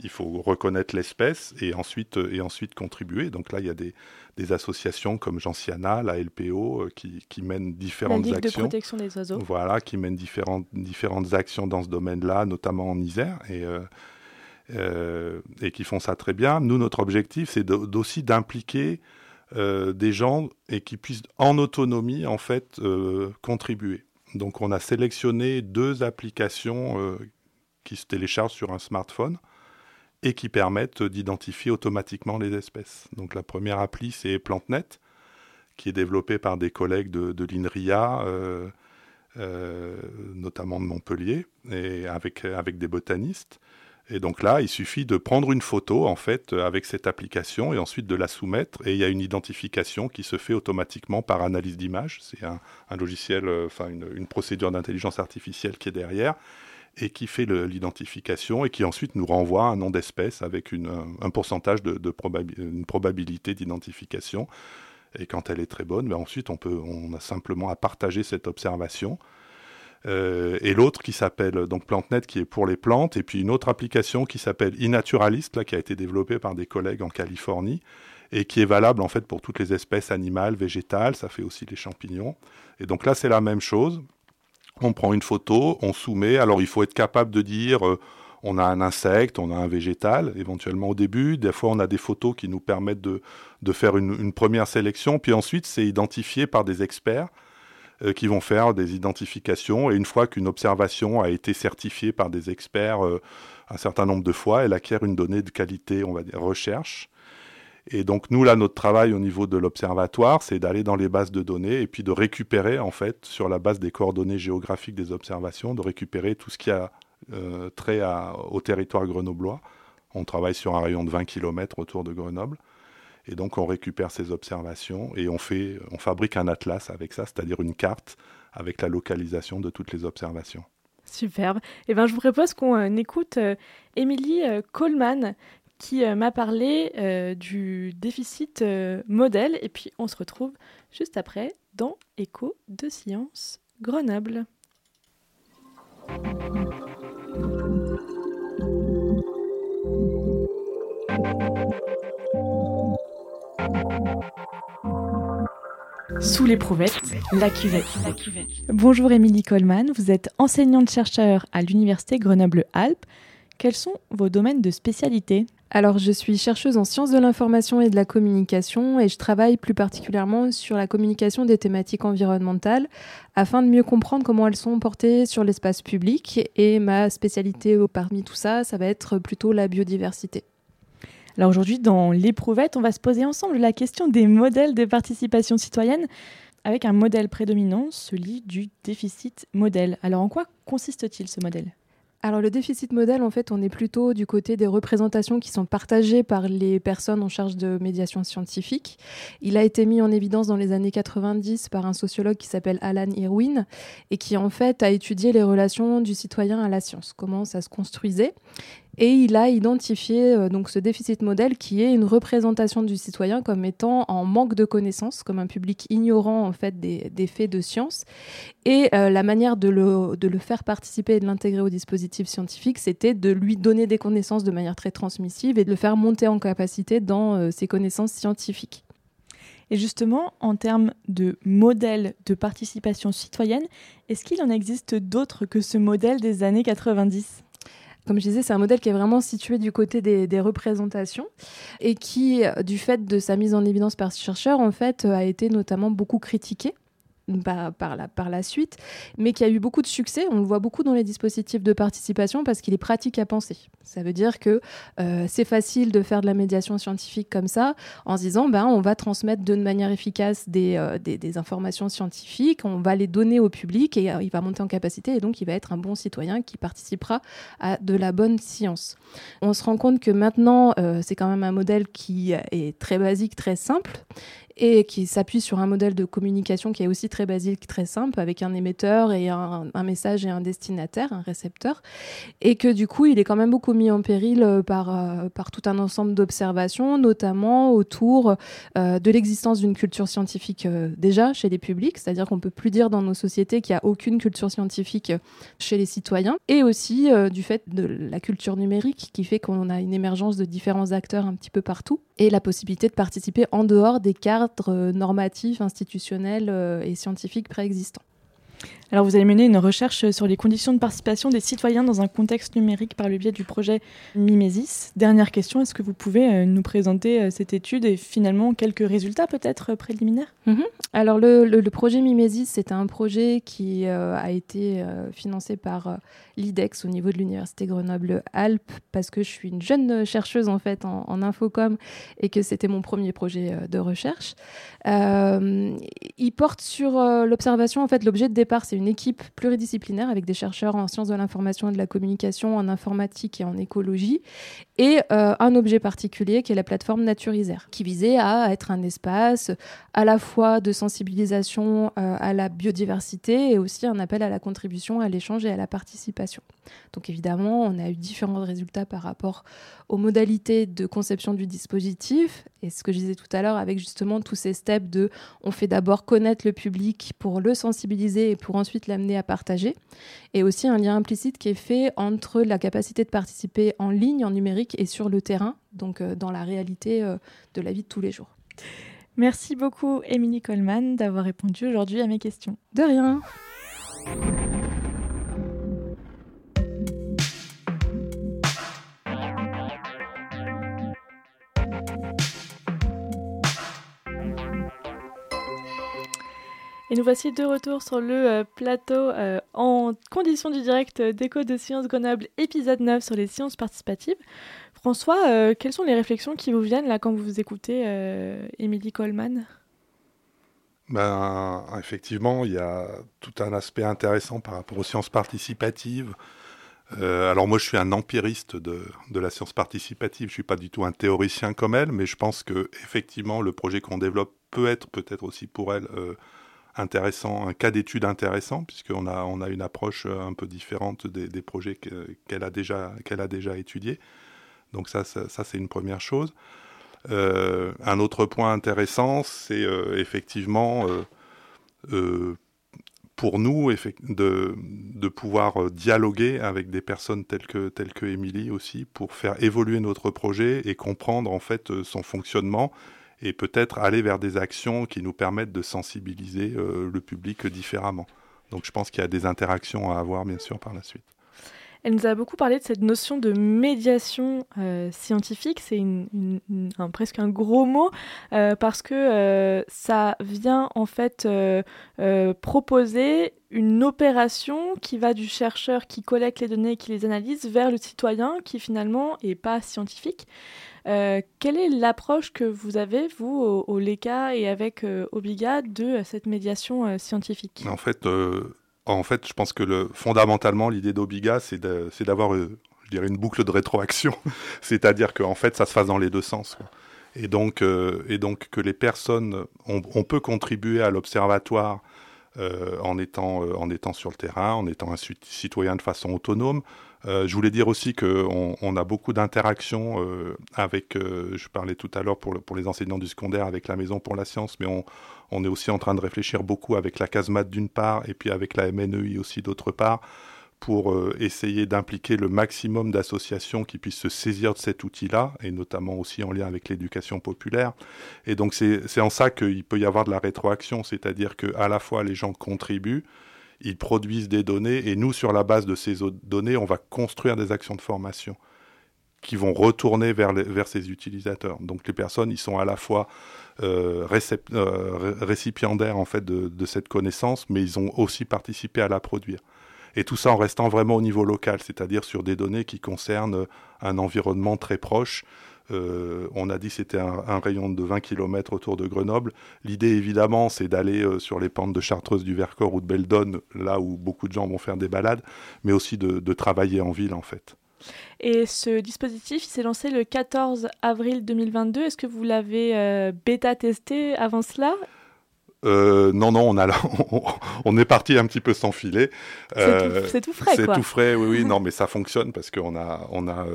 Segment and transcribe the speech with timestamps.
[0.03, 3.31] il faut reconnaître l'espèce et ensuite, et ensuite contribuer.
[3.31, 3.95] Donc là, il y a des,
[4.37, 8.63] des associations comme Gentiana, la LPO, euh, qui, qui mènent différentes la actions.
[8.63, 9.39] de protection des oiseaux.
[9.39, 13.81] Voilà, qui mènent différentes, différentes actions dans ce domaine-là, notamment en Isère, et, euh,
[14.71, 16.61] euh, et qui font ça très bien.
[16.61, 19.01] Nous, notre objectif, c'est aussi d'impliquer
[19.55, 22.81] des gens et qui puissent en autonomie, en fait,
[23.41, 24.03] contribuer.
[24.35, 27.17] Donc on a sélectionné deux applications
[27.85, 29.39] qui se téléchargent sur un smartphone
[30.25, 33.07] et qui permettent d'identifier automatiquement les espèces.
[33.15, 34.99] Donc la première appli, c'est PlanteNet,
[35.77, 38.69] qui est développée par des collègues de, l'INRIA, euh,
[39.37, 40.01] euh,
[40.35, 43.61] notamment de Montpellier, et avec, avec des botanistes.
[44.11, 47.79] Et donc là, il suffit de prendre une photo en fait avec cette application et
[47.79, 48.87] ensuite de la soumettre.
[48.87, 52.19] Et il y a une identification qui se fait automatiquement par analyse d'image.
[52.21, 52.61] C'est un,
[52.97, 56.35] logiciel, euh, enfin une, procédure d'intelligence artificielle qui est derrière
[56.97, 61.83] et qui fait l'identification et qui ensuite nous renvoie un nom d'espèce avec un, pourcentage
[61.83, 62.11] de,
[62.87, 64.47] probabilité d'identification.
[65.19, 68.23] Et quand elle est très bonne, ben ensuite on, peut, on a simplement à partager
[68.23, 69.19] cette observation.
[70.07, 73.51] Euh, et l'autre qui s'appelle donc PlanteNet qui est pour les plantes, et puis une
[73.51, 77.81] autre application qui s'appelle iNaturalist, là, qui a été développée par des collègues en Californie,
[78.33, 81.65] et qui est valable en fait pour toutes les espèces animales, végétales, ça fait aussi
[81.67, 82.35] les champignons.
[82.81, 84.03] Et donc là c'est la même chose,
[84.81, 86.39] on prend une photo, on soumet.
[86.39, 87.99] Alors il faut être capable de dire euh,
[88.43, 91.39] on a un insecte, on a un végétal, éventuellement au début.
[91.39, 93.23] Des fois, on a des photos qui nous permettent de,
[93.73, 95.19] faire une, première sélection.
[95.19, 97.29] Puis ensuite, c'est identifié par des experts
[98.05, 99.91] euh, qui vont faire des identifications.
[99.91, 103.21] Et une fois qu'une observation a été certifiée par des experts euh,
[103.69, 107.09] un certain nombre de fois, elle acquiert une donnée de qualité, on va dire, recherche.
[107.91, 111.31] Et donc nous, là, notre travail au niveau de l'observatoire, c'est d'aller dans les bases
[111.31, 115.13] de données et puis de récupérer, en fait, sur la base des coordonnées géographiques des
[115.13, 116.93] observations, de récupérer tout ce qui a
[117.33, 118.01] euh, trait
[118.51, 119.61] au territoire grenoblois.
[120.15, 122.59] On travaille sur un rayon de 20 km autour de Grenoble.
[123.27, 127.25] Et donc on récupère ces observations et on, fait, on fabrique un atlas avec ça,
[127.25, 128.17] c'est-à-dire une carte
[128.53, 130.65] avec la localisation de toutes les observations.
[131.05, 131.61] Superbe.
[131.89, 133.55] Eh ben, je vous propose qu'on euh, écoute euh,
[133.97, 135.35] Émilie Coleman,
[135.79, 139.59] qui euh, m'a parlé euh, du déficit euh, modèle.
[139.63, 140.53] Et puis on se retrouve
[140.91, 144.47] juste après dans Écho de science Grenoble.
[156.25, 157.01] Sous l'éprouvette,
[157.33, 157.85] la cuvette.
[158.03, 158.47] la cuvette.
[158.69, 163.05] Bonjour Émilie Coleman, vous êtes enseignante-chercheur à l'Université Grenoble-Alpes.
[163.59, 165.45] Quels sont vos domaines de spécialité?
[165.71, 169.59] Alors, je suis chercheuse en sciences de l'information et de la communication et je travaille
[169.59, 172.89] plus particulièrement sur la communication des thématiques environnementales
[173.37, 176.49] afin de mieux comprendre comment elles sont portées sur l'espace public.
[176.57, 180.45] Et ma spécialité parmi tout ça, ça va être plutôt la biodiversité.
[181.37, 185.57] Alors aujourd'hui, dans l'éprouvette, on va se poser ensemble la question des modèles de participation
[185.57, 186.07] citoyenne
[186.63, 189.99] avec un modèle prédominant, celui du déficit modèle.
[190.03, 191.75] Alors en quoi consiste-t-il ce modèle?
[192.23, 195.67] Alors le déficit modèle, en fait, on est plutôt du côté des représentations qui sont
[195.67, 198.99] partagées par les personnes en charge de médiation scientifique.
[199.43, 202.79] Il a été mis en évidence dans les années 90 par un sociologue qui s'appelle
[202.81, 203.67] Alan Irwin
[204.11, 207.61] et qui en fait a étudié les relations du citoyen à la science, comment ça
[207.61, 208.33] se construisait.
[208.99, 213.43] Et il a identifié euh, donc ce déficit modèle qui est une représentation du citoyen
[213.43, 217.61] comme étant en manque de connaissances, comme un public ignorant en fait des, faits de
[217.61, 218.05] science.
[218.65, 222.29] Et euh, la manière de le, de le, faire participer et de l'intégrer au dispositif
[222.29, 225.97] scientifique, c'était de lui donner des connaissances de manière très transmissive et de le faire
[225.97, 228.85] monter en capacité dans euh, ses connaissances scientifiques.
[229.71, 233.65] Et justement, en termes de modèle de participation citoyenne,
[234.09, 237.44] est-ce qu'il en existe d'autres que ce modèle des années 90
[238.07, 241.27] comme je disais, c'est un modèle qui est vraiment situé du côté des, représentations
[241.81, 245.25] et qui, du fait de sa mise en évidence par ce chercheur, en fait, a
[245.25, 246.75] été notamment beaucoup critiqué
[247.79, 248.77] par, la, par la suite,
[249.19, 250.27] mais qui a eu beaucoup de succès.
[250.31, 253.57] On le voit beaucoup dans les dispositifs de participation parce qu'il est pratique à penser.
[253.83, 254.61] Ça veut dire que
[255.01, 257.75] euh, c'est facile de faire de la médiation scientifique comme ça,
[258.07, 260.99] en se disant ben, on va transmettre de manière efficace des, euh,
[261.37, 265.17] informations scientifiques, on va les donner au public et euh, il va monter en capacité
[265.17, 267.21] et donc il va être un bon citoyen qui participera
[267.61, 268.97] à de la bonne science.
[269.43, 273.37] On se rend compte que maintenant, c'est quand même un modèle qui est très basique,
[273.37, 273.93] très simple
[274.57, 278.21] et qui s'appuie sur un modèle de communication qui est aussi très basique, très simple,
[278.21, 281.83] avec un émetteur et un, message et un destinataire, un récepteur,
[282.41, 285.29] et que du coup, il est quand même beaucoup mis en péril euh, par, euh,
[285.29, 288.37] par tout un ensemble d'observations, notamment autour
[288.79, 292.91] euh, de l'existence d'une culture scientifique déjà chez les publics, c'est-à-dire qu'on peut plus dire
[292.91, 295.13] dans nos sociétés qu'il n'y a aucune culture scientifique
[295.59, 299.81] chez les citoyens, et aussi du fait de la culture numérique qui fait qu'on a
[299.81, 303.65] une émergence de différents acteurs un petit peu partout, et la possibilité de participer en
[303.65, 304.44] dehors des cadres
[304.93, 308.03] normatif, institutionnel euh, et scientifique préexistant.
[308.95, 312.07] Alors vous avez mené une recherche sur les conditions de participation des citoyens dans un
[312.07, 313.81] contexte numérique par le biais du projet
[314.15, 314.93] Mimesis.
[314.95, 318.87] Dernière question, est-ce que vous pouvez euh, nous présenter euh, cette étude et finalement quelques
[318.87, 320.33] résultats peut-être euh, préliminaires?
[320.47, 320.63] Mhm.
[320.93, 325.99] Alors le, projet Mimesis, c'est un projet qui a été financé par
[326.37, 330.85] l'IDEX au niveau de l'Université Grenoble-Alpes parce que je suis une jeune chercheuse en fait
[330.85, 331.79] en, en infocom
[332.21, 334.37] et que c'était mon premier projet de recherche.
[334.87, 336.93] il porte sur
[337.27, 341.09] l'observation, en fait l'objet de départ c'est une équipe pluridisciplinaire avec des chercheurs en sciences
[341.09, 344.23] de l'information et de la communication, en informatique et en écologie,
[344.79, 348.83] et euh, un objet particulier qui est la plateforme Naturiser, qui visait à être un
[348.83, 349.51] espace
[349.95, 354.39] à la fois de sensibilisation euh, à la biodiversité et aussi un appel à la
[354.39, 356.43] contribution, à l'échange et à la participation.
[356.93, 359.45] Donc évidemment, on a eu différents résultats par rapport
[359.89, 363.79] aux modalités de conception du dispositif et ce que je disais tout à l'heure avec
[363.79, 365.11] justement tous ces steps de
[365.43, 369.77] on fait d'abord connaître le public pour le sensibiliser et pour ensuite l'amener à partager
[370.33, 374.25] et aussi un lien implicite qui est fait entre la capacité de participer en ligne,
[374.25, 377.17] en numérique et sur le terrain, donc euh, dans la réalité euh,
[377.55, 378.37] de la vie de tous les jours.
[379.17, 382.57] Merci beaucoup, Émilie Coleman, d'avoir répondu aujourd'hui à mes questions.
[382.73, 383.21] De rien.
[396.95, 401.43] Et nous voici de retour sur le euh, plateau euh, en condition du direct d'Écho
[401.43, 404.15] de Sciences Grenoble, épisode 9 sur les sciences participatives.
[404.75, 407.83] François, euh, quelles sont les réflexions qui vous viennent là quand vous écoutez
[408.61, 409.45] Émilie Coleman?
[410.89, 412.87] Ben, Effectivement, il y a
[413.19, 416.15] tout un aspect intéressant par rapport aux sciences participatives.
[416.93, 420.29] alors moi, je suis un empiriste de, de la science participative.
[420.29, 423.51] Je suis pas du tout un théoricien comme elle, mais je pense que effectivement, le
[423.51, 425.89] projet qu'on développe peut être peut-être aussi pour elle
[426.77, 431.07] intéressant, un cas d'étude intéressant, puisqu'on a, on a une approche euh, un peu différente
[431.07, 434.01] des, projets qu'elle a, déjà, qu'elle a déjà étudiés.
[434.73, 436.35] Donc ça, ça, c'est une première chose.
[437.11, 440.87] Euh, un autre point intéressant, c'est euh, effectivement
[443.15, 448.85] pour nous de, de, pouvoir dialoguer avec des personnes telles que, telles que Émilie aussi,
[448.87, 452.73] pour faire évoluer notre projet et comprendre en fait son fonctionnement
[453.25, 458.07] et peut-être aller vers des actions qui nous permettent de sensibiliser euh, le public différemment.
[458.51, 461.03] Donc je pense qu'il y a des interactions à avoir bien sûr par la suite.
[461.83, 465.61] Elle nous a beaucoup parlé de cette notion de médiation euh, scientifique.
[465.61, 465.83] C'est
[466.95, 467.91] presque un gros mot
[468.33, 471.29] euh, parce que ça vient en fait
[472.41, 477.45] proposer une opération qui va du chercheur qui collecte les données et qui les analyse
[477.47, 480.27] vers le citoyen qui finalement est pas scientifique.
[480.87, 485.85] Euh, quelle est l'approche que vous avez, vous, au, LECA et avec euh, Obiga, de
[485.85, 487.65] euh, cette médiation scientifique?
[487.69, 488.07] En fait,
[488.87, 493.45] En fait, je pense que le, fondamentalement, l'idée d'Obiga, c'est d'avoir, je dirais, une boucle
[493.45, 494.15] de rétroaction.
[494.61, 496.59] C'est-à-dire qu'en fait, ça se fasse dans les deux sens.
[497.17, 501.81] Et donc, que les personnes, on, peut contribuer à l'observatoire
[502.37, 506.63] en, étant, en étant sur le terrain, en étant un citoyen de façon autonome.
[507.05, 509.97] Je voulais dire aussi qu'on on a beaucoup d'interactions
[510.55, 514.17] avec, je parlais tout à l'heure pour, les enseignants du secondaire avec la Maison pour
[514.17, 514.85] la Science, mais on,
[515.31, 518.31] on est aussi en train de réfléchir beaucoup avec la casemate d'une part et puis
[518.31, 520.01] avec la MNEI aussi d'autre part
[520.65, 525.51] pour euh, essayer d'impliquer le maximum d'associations qui puissent se saisir de cet outil-là, et
[525.51, 527.73] notamment aussi en lien avec l'éducation populaire.
[528.27, 531.79] Et donc c'est en ça qu'il peut y avoir de la rétroaction, c'est-à-dire qu'à la
[531.81, 533.05] fois les gens contribuent,
[533.61, 537.37] ils produisent des données, et nous, sur la base de ces données, on va construire
[537.37, 538.37] des actions de formation
[539.25, 541.57] qui vont retourner vers, ces utilisateurs.
[541.61, 543.09] Donc les personnes, ils sont à la fois
[543.63, 544.07] euh,
[544.53, 549.01] euh, récipiendaires en fait de, de, cette connaissance, mais ils ont aussi participé à la
[549.01, 549.41] produire.
[549.97, 553.47] Et tout ça en restant vraiment au niveau local, c'est-à-dire sur des données qui concernent
[553.81, 555.25] un environnement très proche.
[555.71, 559.33] Euh, on a dit que c'était un, un, rayon de 20 km autour de Grenoble.
[559.65, 563.41] L'idée, évidemment, c'est d'aller euh, sur les pentes de Chartreuse du Vercors ou de Beldonne,
[563.55, 565.23] là où beaucoup de gens vont faire des balades,
[565.63, 567.57] mais aussi de, de travailler en ville, en fait.
[568.21, 571.83] Et ce dispositif, s'est lancé le 14 avril 2022.
[571.83, 574.75] Est-ce que vous l'avez euh, bêta-testé avant cela?
[575.65, 576.69] Euh, non, non, on, a,
[577.65, 579.11] on, est parti un petit peu sans filet.
[579.55, 581.45] c'est tout, frais, C'est tout frais, oui, oui.
[581.47, 583.47] non, mais ça fonctionne parce qu'on a, on a,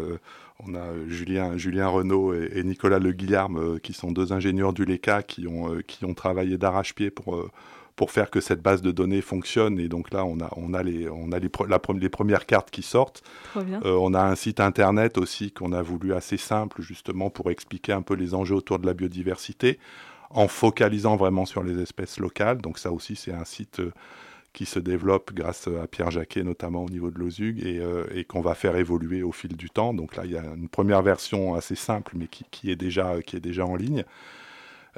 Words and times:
on 0.65 0.75
a 0.75 1.07
Julien, 1.07 1.57
Julien 1.57 1.87
Renault 1.87 2.33
et, 2.33 2.63
Nicolas 2.63 2.99
Le 2.99 3.11
Guillarme, 3.11 3.79
qui 3.79 3.93
sont 3.93 4.11
deux 4.11 4.33
ingénieurs 4.33 4.73
du 4.73 4.85
LECA 4.85 5.23
qui 5.23 5.47
ont, 5.47 5.77
qui 5.87 6.05
ont 6.05 6.13
travaillé 6.13 6.57
d'arrache-pied 6.57 7.11
pour 7.11 7.49
pour 7.99 8.11
faire 8.11 8.29
que 8.29 8.39
cette 8.39 8.61
base 8.61 8.81
de 8.81 8.91
données 8.91 9.19
fonctionne. 9.19 9.77
Et 9.77 9.89
donc 9.89 10.13
là, 10.13 10.23
on 10.23 10.39
a, 10.39 10.49
on 10.55 10.73
a, 10.73 10.81
les, 10.83 11.09
on 11.09 11.33
a 11.33 11.39
les, 11.39 11.49
les 11.99 12.09
premières 12.09 12.45
cartes 12.45 12.71
qui 12.71 12.81
sortent. 12.81 13.21
Euh, 13.57 13.97
on 13.99 14.13
a 14.13 14.21
un 14.21 14.35
site 14.35 14.61
internet 14.61 15.17
aussi 15.17 15.51
qu'on 15.51 15.73
a 15.73 15.81
voulu 15.81 16.13
assez 16.13 16.37
simple, 16.37 16.81
justement, 16.81 17.29
pour 17.29 17.51
expliquer 17.51 17.91
un 17.91 18.01
peu 18.01 18.13
les 18.13 18.33
enjeux 18.33 18.55
autour 18.55 18.79
de 18.79 18.85
la 18.85 18.93
biodiversité, 18.93 19.79
en 20.29 20.47
focalisant 20.47 21.17
vraiment 21.17 21.45
sur 21.45 21.61
les 21.61 21.77
espèces 21.81 22.21
locales. 22.21 22.61
Donc 22.61 22.79
ça 22.79 22.93
aussi, 22.93 23.17
c'est 23.17 23.33
un 23.33 23.43
site 23.43 23.81
euh, 23.81 23.91
qui 24.53 24.65
se 24.65 24.79
développe 24.79 25.31
grâce 25.33 25.67
à 25.67 25.87
Pierre 25.87 26.11
Jacquet, 26.11 26.43
notamment 26.43 26.83
au 26.83 26.89
niveau 26.89 27.11
de 27.11 27.19
l'OSUG, 27.19 27.63
et, 27.63 27.79
euh, 27.79 28.05
et 28.13 28.23
qu'on 28.23 28.41
va 28.41 28.55
faire 28.55 28.75
évoluer 28.75 29.21
au 29.21 29.31
fil 29.31 29.55
du 29.55 29.69
temps. 29.69 29.93
Donc 29.93 30.15
là, 30.15 30.25
il 30.25 30.31
y 30.31 30.37
a 30.37 30.43
une 30.43 30.69
première 30.69 31.01
version 31.01 31.53
assez 31.53 31.75
simple, 31.75 32.13
mais 32.15 32.27
qui, 32.27 32.71
est, 32.71 32.75
déjà, 32.75 33.21
qui 33.21 33.35
est 33.35 33.41
déjà 33.41 33.65
en 33.65 33.75
ligne. 33.75 34.03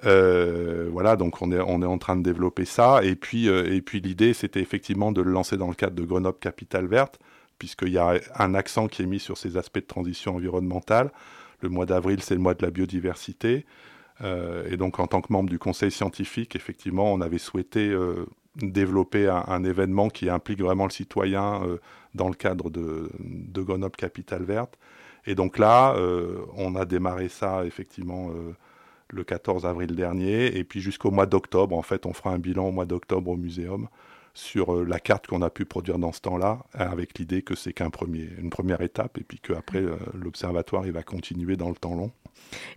Euh, 0.06 0.90
voilà, 0.92 1.18
donc 1.18 1.42
on 1.42 1.52
est, 1.52 1.60
on 1.60 1.82
est 1.82 1.86
en 1.86 1.98
train 1.98 2.16
de 2.16 2.24
développer 2.24 2.66
ça. 2.66 3.04
Et 3.04 3.16
puis, 3.16 3.50
euh, 3.50 3.74
et 3.74 3.82
puis 3.82 4.00
l'idée, 4.00 4.34
c'était 4.34 4.62
effectivement 4.62 5.12
de 5.12 5.22
le 5.22 5.32
lancer 5.32 5.58
dans 5.58 5.68
le 5.68 5.76
cadre 5.76 5.96
de 5.96 6.04
Grenoble 6.04 6.40
Capitale 6.40 6.88
Verte, 6.88 7.20
puisqu'il 7.60 7.92
y 7.92 7.98
a 7.98 8.14
un 8.40 8.56
accent 8.56 8.88
qui 8.88 9.04
est 9.04 9.06
mis 9.06 9.20
sur 9.20 9.38
ces 9.38 9.58
aspects 9.58 9.80
de 9.80 9.86
transition 9.86 10.36
environnementale. 10.36 11.12
Le 11.60 11.70
mois 11.70 11.86
d'avril, 11.86 12.22
c'est 12.22 12.36
le 12.36 12.42
mois 12.42 12.54
de 12.54 12.66
la 12.66 12.72
biodiversité. 12.72 13.66
Et 14.70 14.78
donc, 14.78 15.00
en 15.00 15.08
tant 15.08 15.20
que 15.20 15.34
membre 15.34 15.50
du 15.50 15.58
conseil 15.58 15.90
scientifique, 15.90 16.56
effectivement, 16.56 17.12
on 17.12 17.22
avait 17.22 17.40
souhaité 17.40 17.92
développer 18.56 19.28
un, 19.28 19.64
événement 19.64 20.10
qui 20.10 20.30
implique 20.30 20.62
vraiment 20.62 20.86
le 20.86 20.92
citoyen 20.92 21.62
dans 22.16 22.28
le 22.28 22.34
cadre 22.34 22.70
de, 22.70 23.10
de 23.20 23.62
Grenoble 23.62 23.96
Capitale 23.96 24.44
Verte. 24.44 24.78
Et 25.26 25.36
donc 25.36 25.58
là, 25.58 25.96
on 26.58 26.76
a 26.76 26.84
démarré 26.84 27.30
ça, 27.30 27.64
effectivement 27.66 28.30
le 29.14 29.24
14 29.24 29.66
avril 29.66 29.96
dernier. 29.96 30.58
Et 30.58 30.64
puis 30.64 30.82
jusqu'au 30.82 31.12
mois 31.12 31.26
d'octobre, 31.26 31.76
en 31.76 31.82
fait, 31.82 32.06
on 32.06 32.14
fera 32.14 32.32
un 32.32 32.40
bilan 32.40 32.68
au 32.68 32.72
mois 32.72 32.86
d'octobre 32.86 33.32
au 33.32 33.38
muséum 33.38 33.88
sur 34.34 34.74
euh, 34.74 34.86
la 34.86 35.00
carte 35.00 35.28
qu'on 35.28 35.42
a 35.42 35.50
pu 35.50 35.66
produire 35.66 36.00
dans 36.00 36.12
ce 36.12 36.22
temps-là, 36.22 36.60
avec 36.74 37.20
l'idée 37.20 37.42
que 37.42 37.56
c'est 37.56 37.74
qu'un 37.74 37.90
premier, 37.90 38.30
une 38.38 38.50
première 38.50 38.82
étape, 38.82 39.18
et 39.18 39.24
puis 39.24 39.40
qu'après, 39.40 39.82
euh, 39.82 39.98
l'observatoire, 40.14 40.86
il 40.86 40.94
va 40.94 41.04
continuer 41.04 41.58
dans 41.58 41.70
le 41.70 41.76
temps 41.76 41.96
long. 41.96 42.12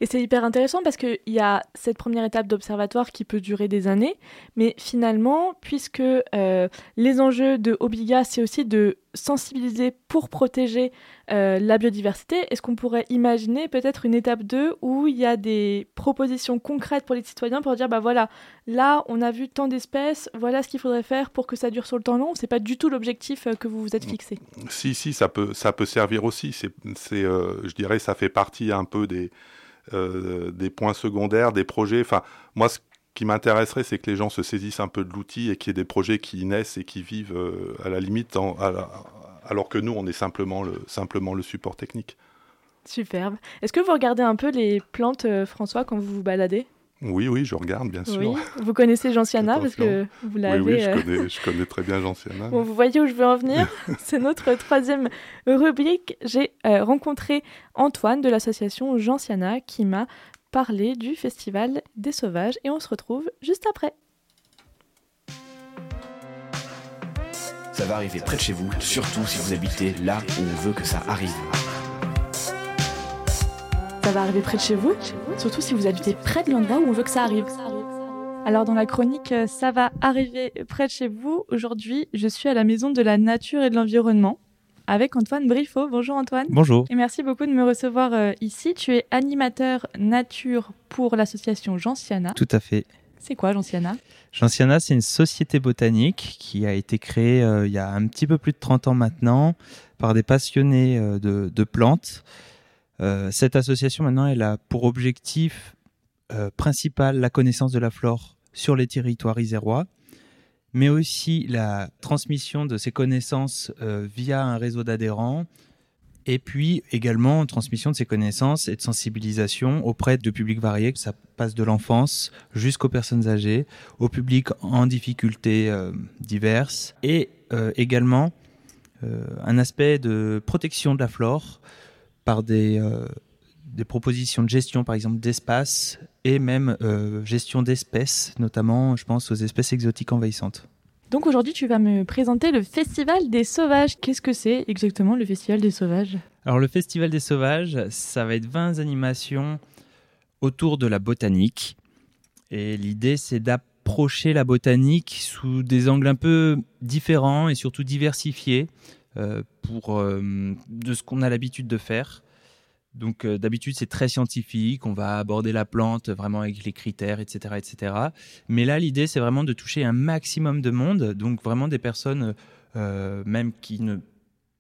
Et 0.01 0.07
c'est 0.07 0.23
hyper 0.23 0.45
intéressant 0.45 0.83
parce 0.83 0.97
qu'il 0.97 1.19
y 1.27 1.41
a 1.41 1.63
cette 1.75 1.99
première 1.99 2.25
étape 2.25 2.47
d'observatoire 2.47 3.11
qui 3.11 3.25
peut 3.25 3.41
durer 3.41 3.69
des 3.69 3.89
années, 3.89 4.17
mais 4.57 4.75
finalement, 4.79 5.55
puisque 5.61 6.01
euh, 6.01 6.69
les 6.97 7.21
enjeux 7.21 7.59
de 7.59 7.77
Obiga, 7.81 8.25
c'est 8.25 8.43
aussi 8.43 8.65
de 8.65 8.99
sensibiliser 9.15 9.93
pour 10.09 10.29
protéger 10.29 10.93
euh, 11.31 11.59
la 11.59 11.79
biodiversité, 11.79 12.37
est-ce 12.51 12.61
qu'on 12.61 12.75
pourrait 12.75 13.05
imaginer 13.09 13.69
peut-être 13.69 14.05
une 14.05 14.15
étape 14.15 14.43
2 14.43 14.75
où 14.83 15.07
il 15.07 15.17
y 15.17 15.25
a 15.25 15.37
des 15.37 15.89
propositions 15.95 16.59
concrètes 16.59 17.07
pour 17.07 17.15
les 17.15 17.23
citoyens 17.23 17.63
pour 17.63 17.75
dire, 17.77 17.89
bah 17.89 18.01
voilà, 18.01 18.29
là, 18.67 19.05
on 19.07 19.23
a 19.23 19.31
vu 19.31 19.49
tant 19.49 19.69
d'espèces, 19.69 20.29
voilà 20.35 20.63
ce 20.63 20.69
qu'il 20.69 20.81
faudrait 20.81 21.03
faire 21.03 21.31
pour 21.31 21.47
que 21.47 21.57
ça 21.57 21.71
dure 21.71 21.87
sur 21.87 21.97
le 21.97 22.03
temps 22.03 22.19
long 22.19 22.35
C'est 22.35 22.47
pas 22.47 22.59
du 22.59 22.77
tout 22.77 22.89
l'objectif 22.89 23.47
euh, 23.47 23.55
que 23.55 23.69
vous 23.69 23.81
vous 23.81 23.97
êtes 23.97 24.05
fixé. 24.05 24.39
Si, 24.69 24.95
si, 24.95 25.13
ça 25.13 25.29
peut, 25.29 25.55
ça 25.55 25.73
peut 25.73 25.87
servir 25.87 26.25
aussi. 26.25 26.53
C'est, 26.53 26.73
je 27.23 27.75
dirais, 27.75 27.99
ça 27.99 28.15
fait 28.15 28.29
partie 28.29 28.73
un 28.73 28.85
peu 28.85 29.07
des 29.07 29.31
euh, 29.92 30.51
des 30.51 30.70
points 30.70 30.94
secondaires, 30.94 31.53
des 31.53 31.64
projets. 31.64 32.01
Enfin, 32.01 32.23
moi, 32.55 32.68
ce 32.68 32.79
qui 33.14 33.25
m'intéresserait, 33.25 33.85
c'est 33.85 33.99
que 33.99 34.11
les 34.11 34.16
gens 34.16 34.31
se 34.31 34.42
saisissent 34.42 34.81
un 34.81 34.88
peu 34.88 35.05
de 35.05 35.12
l'outil 35.12 35.51
et 35.51 35.57
qu'il 35.57 35.70
y 35.70 35.73
ait 35.73 35.75
des 35.75 35.85
projets 35.85 36.18
qui 36.18 36.44
naissent 36.44 36.79
et 36.79 36.85
qui 36.85 37.03
vivent 37.03 37.37
euh, 37.37 37.77
à 37.85 37.88
la 37.88 38.01
limite, 38.01 38.37
alors 39.47 39.68
que 39.68 39.79
nous, 39.79 39.92
on 39.92 40.07
est 40.07 40.12
simplement 40.12 40.62
le, 40.62 41.42
support 41.42 41.77
technique. 41.77 42.16
Superbe. 42.87 43.37
Est-ce 43.62 43.73
que 43.73 43.81
vous 43.81 43.92
regardez 43.92 44.23
un 44.23 44.37
peu 44.37 44.51
les 44.51 44.81
plantes, 44.92 45.25
euh, 45.25 45.47
François, 45.47 45.85
quand 45.85 45.97
vous 45.97 46.16
vous 46.16 46.23
baladez? 46.23 46.66
Oui, 47.05 47.29
oui, 47.29 47.45
je 47.45 47.55
regarde, 47.55 47.90
bien 47.90 48.05
sûr. 48.05 48.33
Oui. 48.33 48.40
Vous 48.62 48.73
connaissez 48.73 49.12
Gentiana 49.12 49.59
parce 49.59 49.75
que 49.75 50.07
vous 50.23 50.38
l'avez. 50.38 50.61
Oui, 50.61 50.75
oui, 50.75 50.81
je, 50.81 50.90
connais, 50.90 51.29
je 51.29 51.40
connais, 51.43 51.67
très 51.67 51.83
bien 51.83 52.01
Gentiana. 52.01 52.49
Bon, 52.49 52.62
vous 52.62 52.75
voyez 52.75 53.01
où 53.01 53.07
je 53.07 53.12
veux 53.12 53.27
en 53.27 53.37
venir 53.37 53.69
C'est 53.99 54.19
notre 54.19 54.55
troisième 54.55 55.09
rubrique. 55.47 56.17
J'ai 56.23 56.53
rencontré 56.64 57.43
Antoine 57.75 58.21
de 58.21 58.29
l'association 58.29 58.97
Gentiana 58.99 59.61
qui 59.61 59.85
m'a 59.85 60.07
parlé 60.51 60.95
du 60.95 61.17
Festival 61.17 61.83
des 61.97 62.12
Sauvages 62.12 62.59
et 62.64 62.71
on 62.71 62.81
se 62.81 62.88
retrouve 62.88 63.31
juste 63.43 63.67
après. 63.69 63.93
Ça 67.73 67.85
va 67.87 67.97
arriver 67.97 68.21
près 68.21 68.37
de 68.37 68.40
chez 68.40 68.53
vous, 68.53 68.71
surtout 68.79 69.27
si 69.27 69.38
vous 69.38 69.53
habitez 69.53 69.95
là 70.05 70.19
où 70.38 70.43
on 70.43 70.62
veut 70.62 70.73
que 70.73 70.85
ça 70.85 71.03
arrive. 71.09 71.35
Ça 74.05 74.12
va 74.12 74.21
arriver 74.21 74.43
près 74.43 74.59
de 74.59 74.62
chez 74.62 74.75
vous, 74.75 74.93
surtout 75.38 75.62
si 75.62 75.73
vous 75.73 75.87
habitez 75.87 76.14
près 76.14 76.45
de 76.45 76.51
l'endroit 76.51 76.79
où 76.79 76.85
on 76.87 76.93
veut 76.93 77.03
que 77.03 77.11
ça 77.11 77.25
arrive. 77.25 77.47
Alors 78.45 78.67
dans 78.67 78.75
la 78.75 78.85
chronique 78.85 79.33
euh, 79.33 79.47
Ça 79.47 79.73
va 79.73 79.93
arriver 80.03 80.53
près 80.69 80.87
de 80.87 80.93
chez 80.93 81.09
vous, 81.09 81.47
aujourd'hui 81.49 82.09
je 82.12 82.29
suis 82.29 82.51
à 82.51 82.55
la 82.55 82.64
Maison 82.64 82.90
de 82.90 83.01
la 83.01 83.17
Nature 83.17 83.62
et 83.62 83.71
de 83.71 83.75
l'Environnement 83.75 84.38
avec 84.87 85.17
Antoine 85.17 85.47
Briffaut. 85.49 85.88
Bonjour 85.88 86.17
Antoine. 86.17 86.47
Bonjour. 86.51 86.85
Et 86.90 86.95
merci 86.95 87.23
beaucoup 87.23 87.47
de 87.47 87.53
me 87.53 87.64
recevoir 87.64 88.12
euh, 88.12 88.33
ici. 88.43 88.75
Tu 88.75 88.95
es 88.95 89.07
animateur 89.11 89.87
nature 89.99 90.73
pour 90.90 91.17
l'association 91.17 91.79
Gentiana. 91.79 92.35
Tout 92.35 92.49
à 92.51 92.61
fait. 92.61 92.85
C'est 93.19 93.37
quoi 93.37 93.55
Gentiana? 93.55 93.97
Gentiana, 94.33 94.81
c'est 94.81 94.93
une 94.93 95.01
société 95.01 95.61
botanique 95.61 96.37
qui 96.38 96.67
a 96.67 96.75
été 96.75 96.99
créée 96.99 97.43
euh, 97.43 97.67
il 97.67 97.73
y 97.73 97.79
a 97.79 97.88
un 97.88 98.07
petit 98.07 98.27
peu 98.27 98.37
plus 98.37 98.53
de 98.53 98.59
30 98.59 98.88
ans 98.88 98.95
maintenant 98.95 99.55
par 99.97 100.12
des 100.12 100.23
passionnés 100.23 100.99
euh, 100.99 101.19
de, 101.19 101.64
plantes. 101.64 102.23
Cette 103.31 103.57
association 103.57 104.05
maintenant, 104.05 104.27
elle 104.27 104.43
a 104.43 104.57
pour 104.69 104.85
objectif 104.85 105.77
principal 106.57 107.19
la 107.19 107.31
connaissance 107.31 107.73
de 107.73 107.79
la 107.79 107.91
flore 107.91 108.37
sur 108.53 108.77
les 108.77 108.87
territoires 108.87 109.39
isérois 109.39 109.87
mais 110.75 110.89
aussi 110.89 111.47
la 111.49 111.89
transmission 112.03 112.67
de 112.67 112.77
ces 112.77 112.93
connaissances 112.93 113.73
euh, 113.81 114.07
via 114.15 114.45
un 114.45 114.59
réseau 114.59 114.85
d'adhérents 114.85 115.47
Et 116.27 116.39
puis 116.39 116.83
également 116.91 117.47
transmission 117.47 117.91
de 117.91 117.97
ces 117.97 118.07
connaissances 118.07 118.69
et 118.69 118.77
de 118.77 118.83
sensibilisation 118.83 119.87
auprès 119.87 120.19
de 120.19 120.31
publics 120.31 120.61
variés, 120.61 120.93
que 120.93 120.99
ça 120.99 121.13
passe 121.37 121.55
de 121.55 121.63
l'enfance 121.63 122.33
jusqu'aux 122.55 122.89
personnes 122.89 123.29
âgées, 123.29 123.67
au 123.99 124.09
public 124.09 124.49
en 124.61 124.87
difficultés 124.87 125.71
euh, 125.71 125.93
diverses, 126.21 126.95
et 127.03 127.29
euh, 127.53 127.73
également 127.77 128.33
euh, 129.05 129.27
un 129.45 129.59
aspect 129.59 129.99
de 129.99 130.43
protection 130.45 130.95
de 130.95 131.01
la 131.01 131.09
flore 131.09 131.61
par 132.25 132.43
des, 132.43 132.81
des 133.65 133.85
propositions 133.85 134.43
de 134.43 134.49
gestion, 134.49 134.85
par 134.85 134.95
exemple 134.95 135.19
d'espace, 135.19 135.99
et 136.25 136.39
même 136.39 136.77
gestion 137.25 137.63
d'espèces, 137.63 138.35
notamment 138.39 138.97
je 138.97 139.05
pense 139.05 139.31
aux 139.31 139.35
espèces 139.35 139.73
exotiques 139.73 140.13
envahissantes. 140.13 140.69
Donc 141.11 141.27
aujourd'hui, 141.27 141.53
tu 141.53 141.67
vas 141.67 141.79
me 141.79 142.05
présenter 142.05 142.51
le 142.51 142.63
Festival 142.63 143.31
des 143.31 143.45
Sauvages. 143.45 143.97
Qu'est-ce 144.01 144.21
que 144.21 144.33
c'est 144.33 144.65
exactement 144.67 145.15
le 145.15 145.25
Festival 145.25 145.61
des 145.61 145.71
Sauvages? 145.71 146.19
Alors 146.45 146.59
le 146.59 146.67
Festival 146.67 147.09
des 147.09 147.21
Sauvages, 147.21 147.79
ça 147.89 148.25
va 148.25 148.35
être 148.35 148.47
20 148.47 148.81
animations 148.81 149.61
autour 150.41 150.77
de 150.77 150.87
la 150.87 150.99
botanique. 150.99 151.77
Et 152.51 152.77
l'idée, 152.77 153.17
c'est 153.17 153.41
d'approcher 153.41 154.33
la 154.33 154.45
botanique 154.45 155.17
sous 155.21 155.63
des 155.63 155.89
angles 155.89 156.09
un 156.09 156.15
peu 156.15 156.57
différents 156.83 157.49
et 157.49 157.55
surtout 157.55 157.85
diversifiés 157.85 158.67
euh, 158.67 159.04
pour, 159.62 159.98
euh, 159.98 160.55
de 160.68 160.94
ce 160.94 161.03
qu'on 161.03 161.22
a 161.22 161.29
l'habitude 161.29 161.66
de 161.66 161.79
faire. 161.79 162.22
Donc 162.94 163.24
euh, 163.24 163.38
d'habitude 163.38 163.74
c'est 163.77 163.88
très 163.88 164.09
scientifique, 164.09 164.87
on 164.87 164.92
va 164.92 165.18
aborder 165.18 165.53
la 165.53 165.64
plante 165.64 166.11
vraiment 166.11 166.42
avec 166.42 166.64
les 166.64 166.72
critères, 166.72 167.18
etc., 167.18 167.57
etc. 167.59 167.94
Mais 168.48 168.64
là 168.64 168.79
l'idée 168.79 169.07
c'est 169.07 169.20
vraiment 169.20 169.44
de 169.44 169.53
toucher 169.53 169.85
un 169.85 169.92
maximum 169.92 170.62
de 170.62 170.70
monde, 170.70 171.12
donc 171.14 171.42
vraiment 171.42 171.66
des 171.66 171.79
personnes 171.79 172.35
euh, 172.77 173.22
même 173.27 173.53
qui 173.61 173.81
ne 173.83 173.96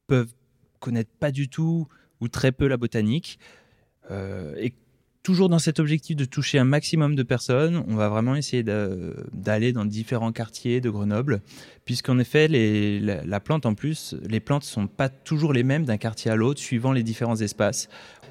peuvent 0.08 0.32
connaître 0.80 1.10
pas 1.20 1.30
du 1.30 1.48
tout 1.48 1.86
ou 2.20 2.28
très 2.28 2.50
peu 2.50 2.66
la 2.66 2.76
botanique. 2.76 3.38
Euh, 4.10 4.54
et 4.58 4.74
toujours 5.24 5.48
dans 5.48 5.58
cet 5.58 5.80
objectif 5.80 6.16
de 6.16 6.26
toucher 6.26 6.58
un 6.60 6.64
maximum 6.64 7.16
de 7.16 7.24
personnes, 7.24 7.82
on 7.88 7.96
va 7.96 8.08
vraiment 8.08 8.36
essayer 8.36 8.62
d'aller 8.62 9.72
dans 9.72 9.86
différents 9.86 10.30
quartiers 10.30 10.80
de 10.80 10.90
Grenoble, 10.90 11.40
puisqu'en 11.84 12.18
effet, 12.18 12.46
les, 12.46 13.00
la, 13.00 13.40
plante 13.40 13.66
en 13.66 13.74
plus, 13.74 14.14
les 14.28 14.38
plantes 14.38 14.64
sont 14.64 14.86
pas 14.86 15.08
toujours 15.08 15.52
les 15.52 15.64
mêmes 15.64 15.86
d'un 15.86 15.96
quartier 15.96 16.30
à 16.30 16.36
l'autre, 16.36 16.60
suivant 16.60 16.92
les 16.92 17.02
différents 17.02 17.36
espaces 17.36 17.88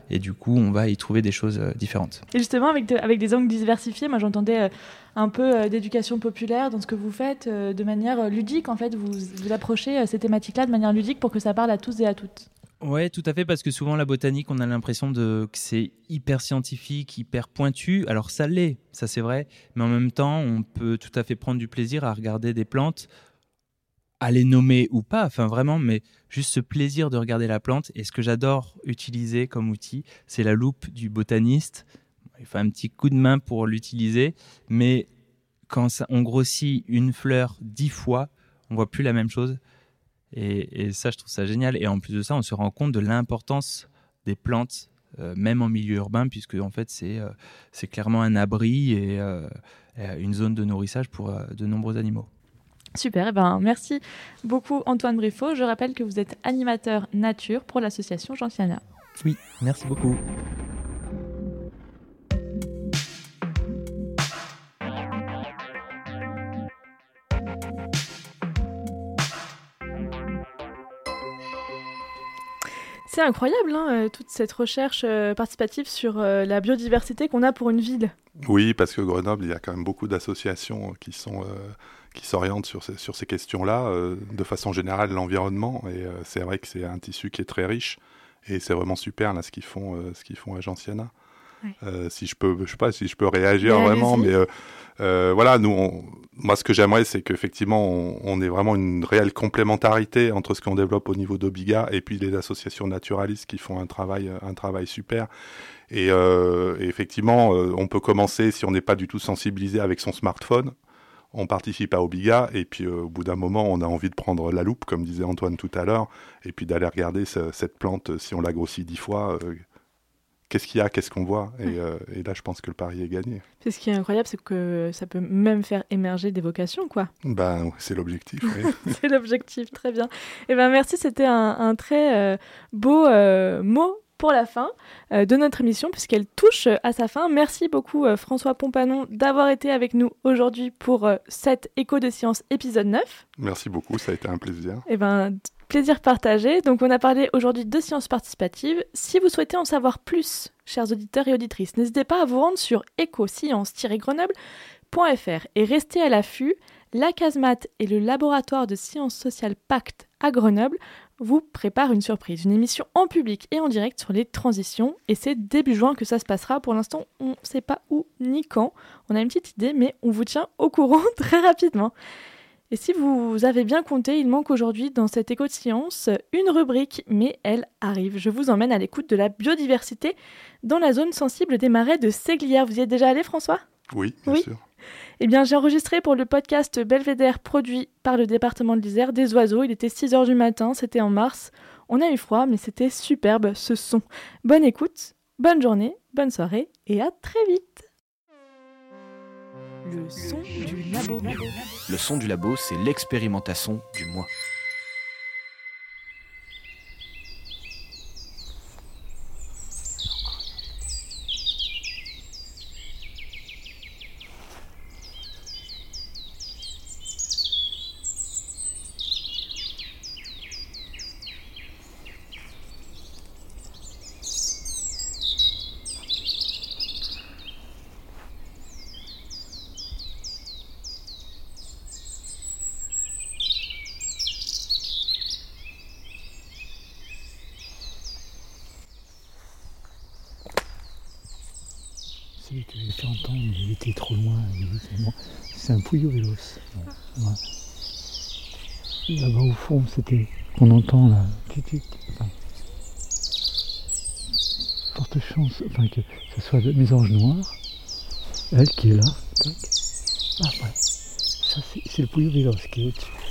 et 0.10 0.20
du 0.20 0.34
coup 0.34 0.56
on 0.56 0.72
va 0.72 0.90
y 0.90 0.98
trouver 0.98 1.22
des 1.22 1.32
choses 1.32 1.60
euh, 1.60 1.72
différentes. 1.76 2.22
Et 2.34 2.38
justement 2.38 2.70
avec, 2.70 2.92
avec 2.92 3.20
des 3.20 3.34
angles 3.34 3.48
diversifiés, 3.48 4.10
moi 4.10 4.20
j'entendais 4.20 4.64
euh, 4.64 4.70
un 5.16 5.30
peu 5.30 5.56
euh, 5.56 5.70
d'éducation 5.70 6.20
populaire 6.20 6.70
dans 6.70 6.82
ce 6.82 6.88
que 6.88 6.96
vous 6.96 7.10
faites 7.10 7.48
de 7.48 7.84
manière 7.84 8.30
ludique 8.30 8.68
en 8.70 8.76
fait, 8.76 8.96
vous, 8.96 9.12
vous 9.12 9.52
approchez 9.52 10.06
ces 10.06 10.20
thématiques-là 10.20 10.66
de 10.66 10.72
manière 10.72 10.94
ludique 10.94 11.20
pour 11.20 11.32
que 11.32 11.40
ça 11.40 11.54
parle 11.54 11.72
à 11.72 11.78
tous 11.78 12.02
et 12.02 12.06
à 12.06 12.14
toutes. 12.14 12.50
Ouais, 12.84 13.10
tout 13.10 13.24
à 13.26 13.34
fait, 13.34 13.46
parce 13.46 13.64
que 13.64 13.72
souvent 13.72 13.96
la 13.96 14.04
botanique, 14.04 14.52
on 14.52 14.60
a 14.60 14.66
l'impression 14.66 15.10
de 15.10 15.48
que 15.50 15.58
c'est 15.58 15.94
hyper 16.10 16.42
scientifique, 16.42 17.18
hyper 17.18 17.48
pointu. 17.48 18.06
Alors 18.08 18.30
ça 18.30 18.46
l'est, 18.46 18.78
ça 18.92 19.08
c'est 19.08 19.22
vrai, 19.22 19.48
mais 19.76 19.86
en 19.86 19.88
même 19.88 20.12
temps, 20.12 20.40
on 20.40 20.64
peut 20.64 20.98
tout 20.98 21.18
à 21.18 21.24
fait 21.24 21.38
prendre 21.38 21.60
du 21.60 21.70
plaisir 21.70 22.04
à 22.04 22.14
regarder 22.14 22.54
des 22.54 22.66
plantes 22.66 23.08
à 24.20 24.32
les 24.32 24.44
nommer 24.44 24.90
ou 24.92 25.02
pas, 25.02 25.26
enfin 25.26 25.48
vraiment, 25.48 25.80
mais 25.80 26.02
juste 26.30 26.54
ce 26.54 26.60
plaisir 26.60 27.10
de 27.10 27.18
regarder 27.18 27.48
la 27.48 27.62
plante. 27.62 27.92
Et 27.96 28.04
ce 28.04 28.12
que 28.12 28.22
j'adore 28.22 28.78
utiliser 28.84 29.48
comme 29.48 29.70
outil, 29.70 30.04
c'est 30.28 30.44
la 30.44 30.54
loupe 30.54 30.90
du 30.90 31.10
botaniste. 31.10 31.86
Il 32.40 32.46
faut 32.46 32.58
un 32.58 32.70
petit 32.70 32.90
coup 32.90 33.10
de 33.10 33.16
main 33.16 33.40
pour 33.40 33.66
l'utiliser, 33.66 34.36
mais 34.68 35.08
quand 35.68 35.88
on 36.10 36.22
grossit 36.22 36.84
une 36.88 37.14
fleur 37.14 37.58
dix 37.62 37.90
fois, 37.90 38.30
on 38.70 38.76
voit 38.76 38.92
plus 38.92 39.04
la 39.04 39.14
même 39.14 39.30
chose. 39.30 39.58
Et, 40.36 40.92
ça, 40.94 41.12
je 41.12 41.18
trouve 41.18 41.30
ça 41.30 41.46
génial. 41.46 41.78
Et 41.78 41.88
en 41.88 42.00
plus 42.00 42.14
de 42.14 42.22
ça, 42.22 42.36
on 42.36 42.42
se 42.42 42.56
rend 42.56 42.72
compte 42.72 42.92
de 42.92 43.00
l'importance 43.00 43.88
des 44.26 44.36
plantes, 44.36 44.90
euh, 45.20 45.34
même 45.38 45.62
en 45.62 45.70
milieu 45.70 45.96
urbain, 45.98 46.28
puisque 46.28 46.56
en 46.56 46.70
fait, 46.70 46.90
c'est 46.90 47.20
euh, 47.20 47.30
c'est 47.72 47.88
clairement 47.88 48.22
un 48.22 48.36
abri 48.36 48.94
et 48.94 49.20
euh, 49.20 49.48
une 50.18 50.34
zone 50.34 50.56
de 50.56 50.64
nourrissage 50.64 51.10
pour 51.10 51.32
de 51.32 51.66
nombreux 51.66 51.98
animaux. 51.98 52.28
Super, 52.96 53.28
eh 53.28 53.32
ben, 53.32 53.60
merci 53.60 54.02
beaucoup 54.44 54.84
Antoine 54.86 55.18
Briffaut. 55.18 55.56
Je 55.56 55.64
rappelle 55.64 55.94
que 55.94 56.04
vous 56.04 56.20
êtes 56.20 56.38
animateur 56.44 57.08
nature 57.14 57.64
pour 57.64 57.80
l'association 57.80 58.36
Gentiana. 58.36 58.82
Oui, 59.26 59.36
merci 59.62 59.88
beaucoup. 59.88 60.16
C'est 73.14 73.22
incroyable, 73.22 73.76
hein, 73.76 73.90
euh, 73.92 74.10
toute 74.10 74.32
cette 74.32 74.52
recherche 74.52 75.04
euh, 75.08 75.36
participative 75.36 75.88
sur 75.88 76.18
euh, 76.18 76.46
la 76.46 76.62
biodiversité 76.62 77.30
qu'on 77.30 77.44
a 77.44 77.54
pour 77.54 77.70
une 77.70 77.80
ville. 77.80 78.10
Oui, 78.48 78.74
parce 78.74 78.94
que 78.94 79.02
Grenoble, 79.02 79.46
il 79.46 79.52
y 79.52 79.54
a 79.54 79.60
quand 79.60 79.72
même 79.72 79.84
beaucoup 79.84 80.08
d'associations 80.08 80.96
qui 81.00 81.12
sont 81.12 81.46
qui 82.16 82.26
s'orientent 82.26 82.66
sur 82.66 82.84
ces, 82.84 82.98
sur 82.98 83.16
ces 83.16 83.28
questions-là. 83.28 83.92
De 84.32 84.44
façon 84.44 84.74
générale, 84.74 85.12
l'environnement, 85.12 85.84
et 85.88 86.06
c'est 86.24 86.40
vrai 86.40 86.58
que 86.58 86.66
c'est 86.66 86.86
un 86.86 86.98
tissu 86.98 87.30
qui 87.30 87.42
est 87.42 87.46
très 87.46 87.68
riche, 87.68 88.00
et 88.48 88.60
c'est 88.60 88.74
vraiment 88.74 88.96
super 88.96 89.32
ce 89.44 89.52
qu'ils 89.52 89.64
font, 89.64 90.12
ce 90.16 90.24
qu'ils 90.24 90.36
font 90.36 90.56
à 90.56 90.62
Gentiana. 90.62 91.12
Si 92.10 92.28
je 92.28 92.36
peux, 92.36 92.58
je 92.66 92.72
sais 92.72 92.78
pas 92.78 92.92
si 92.92 93.08
je 93.08 93.16
peux 93.16 93.28
réagir 93.28 93.80
vraiment, 93.80 94.18
mais 94.18 94.34
voilà, 94.98 95.58
nous, 95.58 96.04
moi, 96.36 96.56
ce 96.56 96.64
que 96.64 96.74
j'aimerais, 96.74 97.04
c'est 97.04 97.22
qu'effectivement, 97.22 97.88
on, 97.88 98.20
on 98.24 98.42
ait 98.42 98.48
vraiment 98.48 98.76
une 98.76 99.06
réelle 99.06 99.34
complémentarité 99.34 100.32
entre 100.32 100.54
ce 100.54 100.62
qu'on 100.62 100.76
développe 100.76 101.10
au 101.10 101.16
niveau 101.16 101.38
d'Obiga 101.38 101.88
et 101.92 102.02
puis 102.02 102.18
les 102.18 102.36
associations 102.36 102.88
naturalistes 102.88 103.46
qui 103.46 103.58
font 103.58 103.80
un 103.80 103.86
travail, 103.86 104.32
un 104.42 104.54
travail 104.54 104.88
super. 104.88 105.28
Et, 105.92 106.08
et 106.08 106.86
effectivement, 106.88 107.50
on 107.50 107.88
peut 107.88 108.00
commencer 108.00 108.52
si 108.52 108.66
on 108.66 108.72
n'est 108.72 108.82
pas 108.82 108.96
du 108.96 109.08
tout 109.08 109.20
sensibilisé 109.20 109.80
avec 109.80 110.00
son 110.00 110.12
smartphone 110.12 110.72
on 111.34 111.48
participe 111.48 111.94
à 111.94 112.02
Obiga 112.02 112.50
et 112.54 112.64
puis 112.66 112.86
euh, 112.86 113.02
au 113.02 113.10
bout 113.10 113.24
d'un 113.24 113.36
moment, 113.36 113.66
on 113.68 113.82
a 113.82 113.86
envie 113.86 114.10
de 114.10 114.16
prendre 114.16 114.52
la 114.52 114.64
loupe, 114.64 114.86
comme 114.86 115.04
disait 115.04 115.24
Antoine 115.24 115.58
tout 115.58 115.72
à 115.74 115.84
l'heure, 115.84 116.08
et 116.46 116.52
puis 116.52 116.66
d'aller 116.66 116.86
regarder 116.86 117.26
cette 117.26 117.78
plante, 117.78 118.12
euh, 118.12 118.18
si 118.20 118.36
on 118.36 118.42
la 118.42 118.54
grossit 118.54 118.86
dix 118.86 118.98
fois, 118.98 119.40
euh, 119.44 119.56
qu'est-ce 120.54 120.68
qu'il 120.68 120.78
y 120.78 120.82
a, 120.82 120.90
qu'est-ce 120.90 121.10
qu'on 121.10 121.24
voit, 121.24 121.52
et, 121.58 121.72
là, 122.22 122.34
je 122.36 122.44
pense 122.44 122.62
que 122.62 122.70
le 122.70 122.76
pari 122.76 123.02
est 123.02 123.08
gagné. 123.08 123.42
ce 123.68 123.70
qui 123.80 123.90
est 123.90 123.96
incroyable, 123.96 124.28
c'est 124.28 124.40
que 124.40 124.92
ça 124.94 125.08
peut 125.08 125.20
même 125.20 125.64
faire 125.64 125.84
émerger 125.90 126.32
des 126.32 126.42
vocations, 126.42 126.88
quoi. 126.88 127.10
Ben, 127.24 127.72
c'est 127.80 127.96
l'objectif. 127.96 128.40
c'est 129.02 129.08
l'objectif, 129.08 129.72
très 129.72 129.92
bien. 129.92 130.06
Et 130.06 130.50
eh 130.50 130.56
ben 130.56 130.70
merci, 130.70 130.96
c'était 130.96 131.26
un, 131.26 131.58
un, 131.60 131.74
très 131.74 132.38
beau 132.72 133.08
mot 133.64 134.04
pour 134.24 134.32
la 134.32 134.46
fin 134.46 134.70
euh, 135.12 135.26
de 135.26 135.36
notre 135.36 135.60
émission, 135.60 135.90
puisqu'elle 135.92 136.26
touche 136.26 136.70
à 136.84 136.94
sa 136.94 137.10
fin. 137.10 137.28
Merci 137.28 137.68
beaucoup 137.68 138.06
euh, 138.06 138.16
François 138.16 138.56
Pompanon 138.56 139.06
d'avoir 139.10 139.50
été 139.50 139.70
avec 139.70 139.94
nous 139.94 140.12
aujourd'hui 140.24 140.72
pour 140.72 141.06
euh, 141.06 141.18
cette 141.28 141.70
Écho 141.76 142.00
de 142.00 142.10
Science 142.10 142.42
épisode 142.50 142.88
9. 142.88 143.28
Merci 143.38 143.68
beaucoup, 143.68 143.98
ça 143.98 144.14
a 144.14 144.16
été 144.16 144.30
un 144.30 144.38
plaisir. 144.38 144.76
Et 144.88 144.94
eh 144.94 144.98
ben, 144.98 145.38
plaisir 145.66 146.00
partagé. 146.00 146.62
Donc 146.62 146.82
on 146.82 146.90
a 146.90 147.00
parlé 147.00 147.30
aujourd'hui 147.34 147.66
de 147.66 147.80
sciences 147.80 148.08
participatives. 148.08 148.84
Si 148.94 149.20
vous 149.20 149.30
souhaitez 149.30 149.58
en 149.58 149.66
savoir 149.66 150.00
plus, 150.00 150.50
chers 150.66 150.92
auditeurs 150.92 151.28
et 151.28 151.34
auditrices, 151.34 151.78
n'hésitez 151.78 152.04
pas 152.04 152.22
à 152.22 152.26
vous 152.26 152.40
rendre 152.40 152.58
sur 152.58 152.84
écoscience-grenoble.fr 152.98 155.48
et 155.56 155.64
restez 155.64 156.02
à 156.02 156.10
l'affût. 156.10 156.56
La 156.96 157.12
Casemate 157.12 157.68
et 157.80 157.88
le 157.88 157.98
laboratoire 157.98 158.68
de 158.68 158.76
sciences 158.76 159.16
sociales 159.16 159.56
Pacte 159.56 160.08
à 160.20 160.30
Grenoble 160.30 160.78
vous 161.18 161.42
prépare 161.42 161.92
une 161.92 162.02
surprise, 162.02 162.46
une 162.46 162.52
émission 162.52 162.86
en 162.94 163.08
public 163.08 163.48
et 163.50 163.60
en 163.60 163.68
direct 163.68 164.00
sur 164.00 164.14
les 164.14 164.26
transitions. 164.26 164.96
Et 165.08 165.16
c'est 165.16 165.36
début 165.36 165.74
juin 165.74 165.96
que 165.96 166.06
ça 166.06 166.20
se 166.20 166.26
passera. 166.26 166.60
Pour 166.60 166.76
l'instant, 166.76 167.06
on 167.20 167.30
ne 167.30 167.36
sait 167.42 167.62
pas 167.62 167.82
où 167.90 168.06
ni 168.20 168.44
quand. 168.44 168.74
On 169.10 169.16
a 169.16 169.22
une 169.22 169.28
petite 169.28 169.58
idée, 169.58 169.74
mais 169.74 169.96
on 170.04 170.12
vous 170.12 170.26
tient 170.26 170.50
au 170.60 170.70
courant 170.70 171.02
très 171.18 171.40
rapidement. 171.40 171.94
Et 172.74 172.76
si 172.76 172.92
vous 172.92 173.46
avez 173.46 173.66
bien 173.66 173.84
compté, 173.84 174.18
il 174.18 174.28
manque 174.28 174.50
aujourd'hui 174.50 174.90
dans 174.90 175.06
cet 175.06 175.30
écho 175.30 175.46
de 175.46 175.52
science 175.52 176.10
une 176.32 176.50
rubrique, 176.50 177.04
mais 177.08 177.38
elle 177.44 177.68
arrive. 177.82 178.18
Je 178.18 178.32
vous 178.32 178.50
emmène 178.50 178.72
à 178.72 178.80
l'écoute 178.80 179.08
de 179.12 179.16
la 179.16 179.30
biodiversité 179.30 180.16
dans 180.64 180.80
la 180.80 180.92
zone 180.92 181.12
sensible 181.12 181.60
des 181.60 181.70
marais 181.70 182.00
de 182.00 182.10
Séglière. 182.10 182.66
Vous 182.66 182.80
y 182.80 182.82
êtes 182.82 182.90
déjà 182.90 183.10
allé, 183.10 183.22
François? 183.22 183.60
Oui, 183.94 184.16
bien 184.26 184.36
sûr. 184.38 184.58
Eh 185.20 185.28
bien, 185.28 185.44
j'ai 185.44 185.56
enregistré 185.56 186.02
pour 186.02 186.16
le 186.16 186.26
podcast 186.26 186.80
Belvédère 186.80 187.38
produit 187.38 187.90
par 188.02 188.18
le 188.18 188.26
département 188.26 188.76
de 188.76 188.82
l'Isère 188.82 189.14
des 189.14 189.36
oiseaux. 189.36 189.62
Il 189.62 189.70
était 189.70 189.88
6 189.88 190.14
h 190.14 190.26
du 190.26 190.34
matin, 190.34 190.74
c'était 190.74 191.02
en 191.02 191.12
mars. 191.12 191.52
On 191.90 192.02
a 192.02 192.10
eu 192.10 192.18
froid, 192.18 192.48
mais 192.48 192.58
c'était 192.58 192.90
superbe 192.90 193.54
ce 193.54 193.76
son. 193.76 194.02
Bonne 194.44 194.64
écoute, 194.64 195.14
bonne 195.38 195.62
journée, 195.62 195.96
bonne 196.16 196.32
soirée 196.32 196.70
et 196.88 197.04
à 197.04 197.12
très 197.22 197.46
vite. 197.48 197.83
Le 199.94 200.10
son 200.10 200.42
du 200.42 200.84
labo. 200.92 201.22
Le 201.90 201.98
son 201.98 202.18
du 202.18 202.26
labo, 202.26 202.56
c'est 202.56 202.78
l'expérimentation 202.78 203.80
du 203.94 204.06
moi. 204.06 204.26
celui 242.54 242.66
que 242.66 242.74
j'ai 242.78 242.92
fait 242.92 243.08
entendre, 243.08 243.42
mais 243.42 243.58
il 243.58 243.72
était 243.72 243.94
trop 243.94 244.16
loin. 244.16 244.38
Là-bas 249.10 249.42
au 249.42 249.54
fond, 249.54 249.84
c'était. 249.94 250.28
On 250.60 250.72
entend 250.72 251.10
là. 251.10 251.26
Enfin, 251.50 252.28
forte 254.96 255.20
chance 255.20 255.64
enfin, 255.70 255.88
que 255.88 256.02
ce 256.36 256.42
soit 256.42 256.62
de 256.62 256.72
mes 256.72 256.94
anges 256.94 257.12
noirs. 257.12 257.54
Elle 258.52 258.70
qui 258.70 258.92
est 258.92 258.96
là. 258.96 259.16
Ah 260.42 260.50
ouais. 260.64 260.72
Ça, 260.76 261.62
c'est 261.72 262.02
le 262.02 262.08
Puyo 262.08 262.32
Vélos 262.32 262.54
qui 262.72 262.84
est 262.84 262.88
au-dessus. 262.88 263.23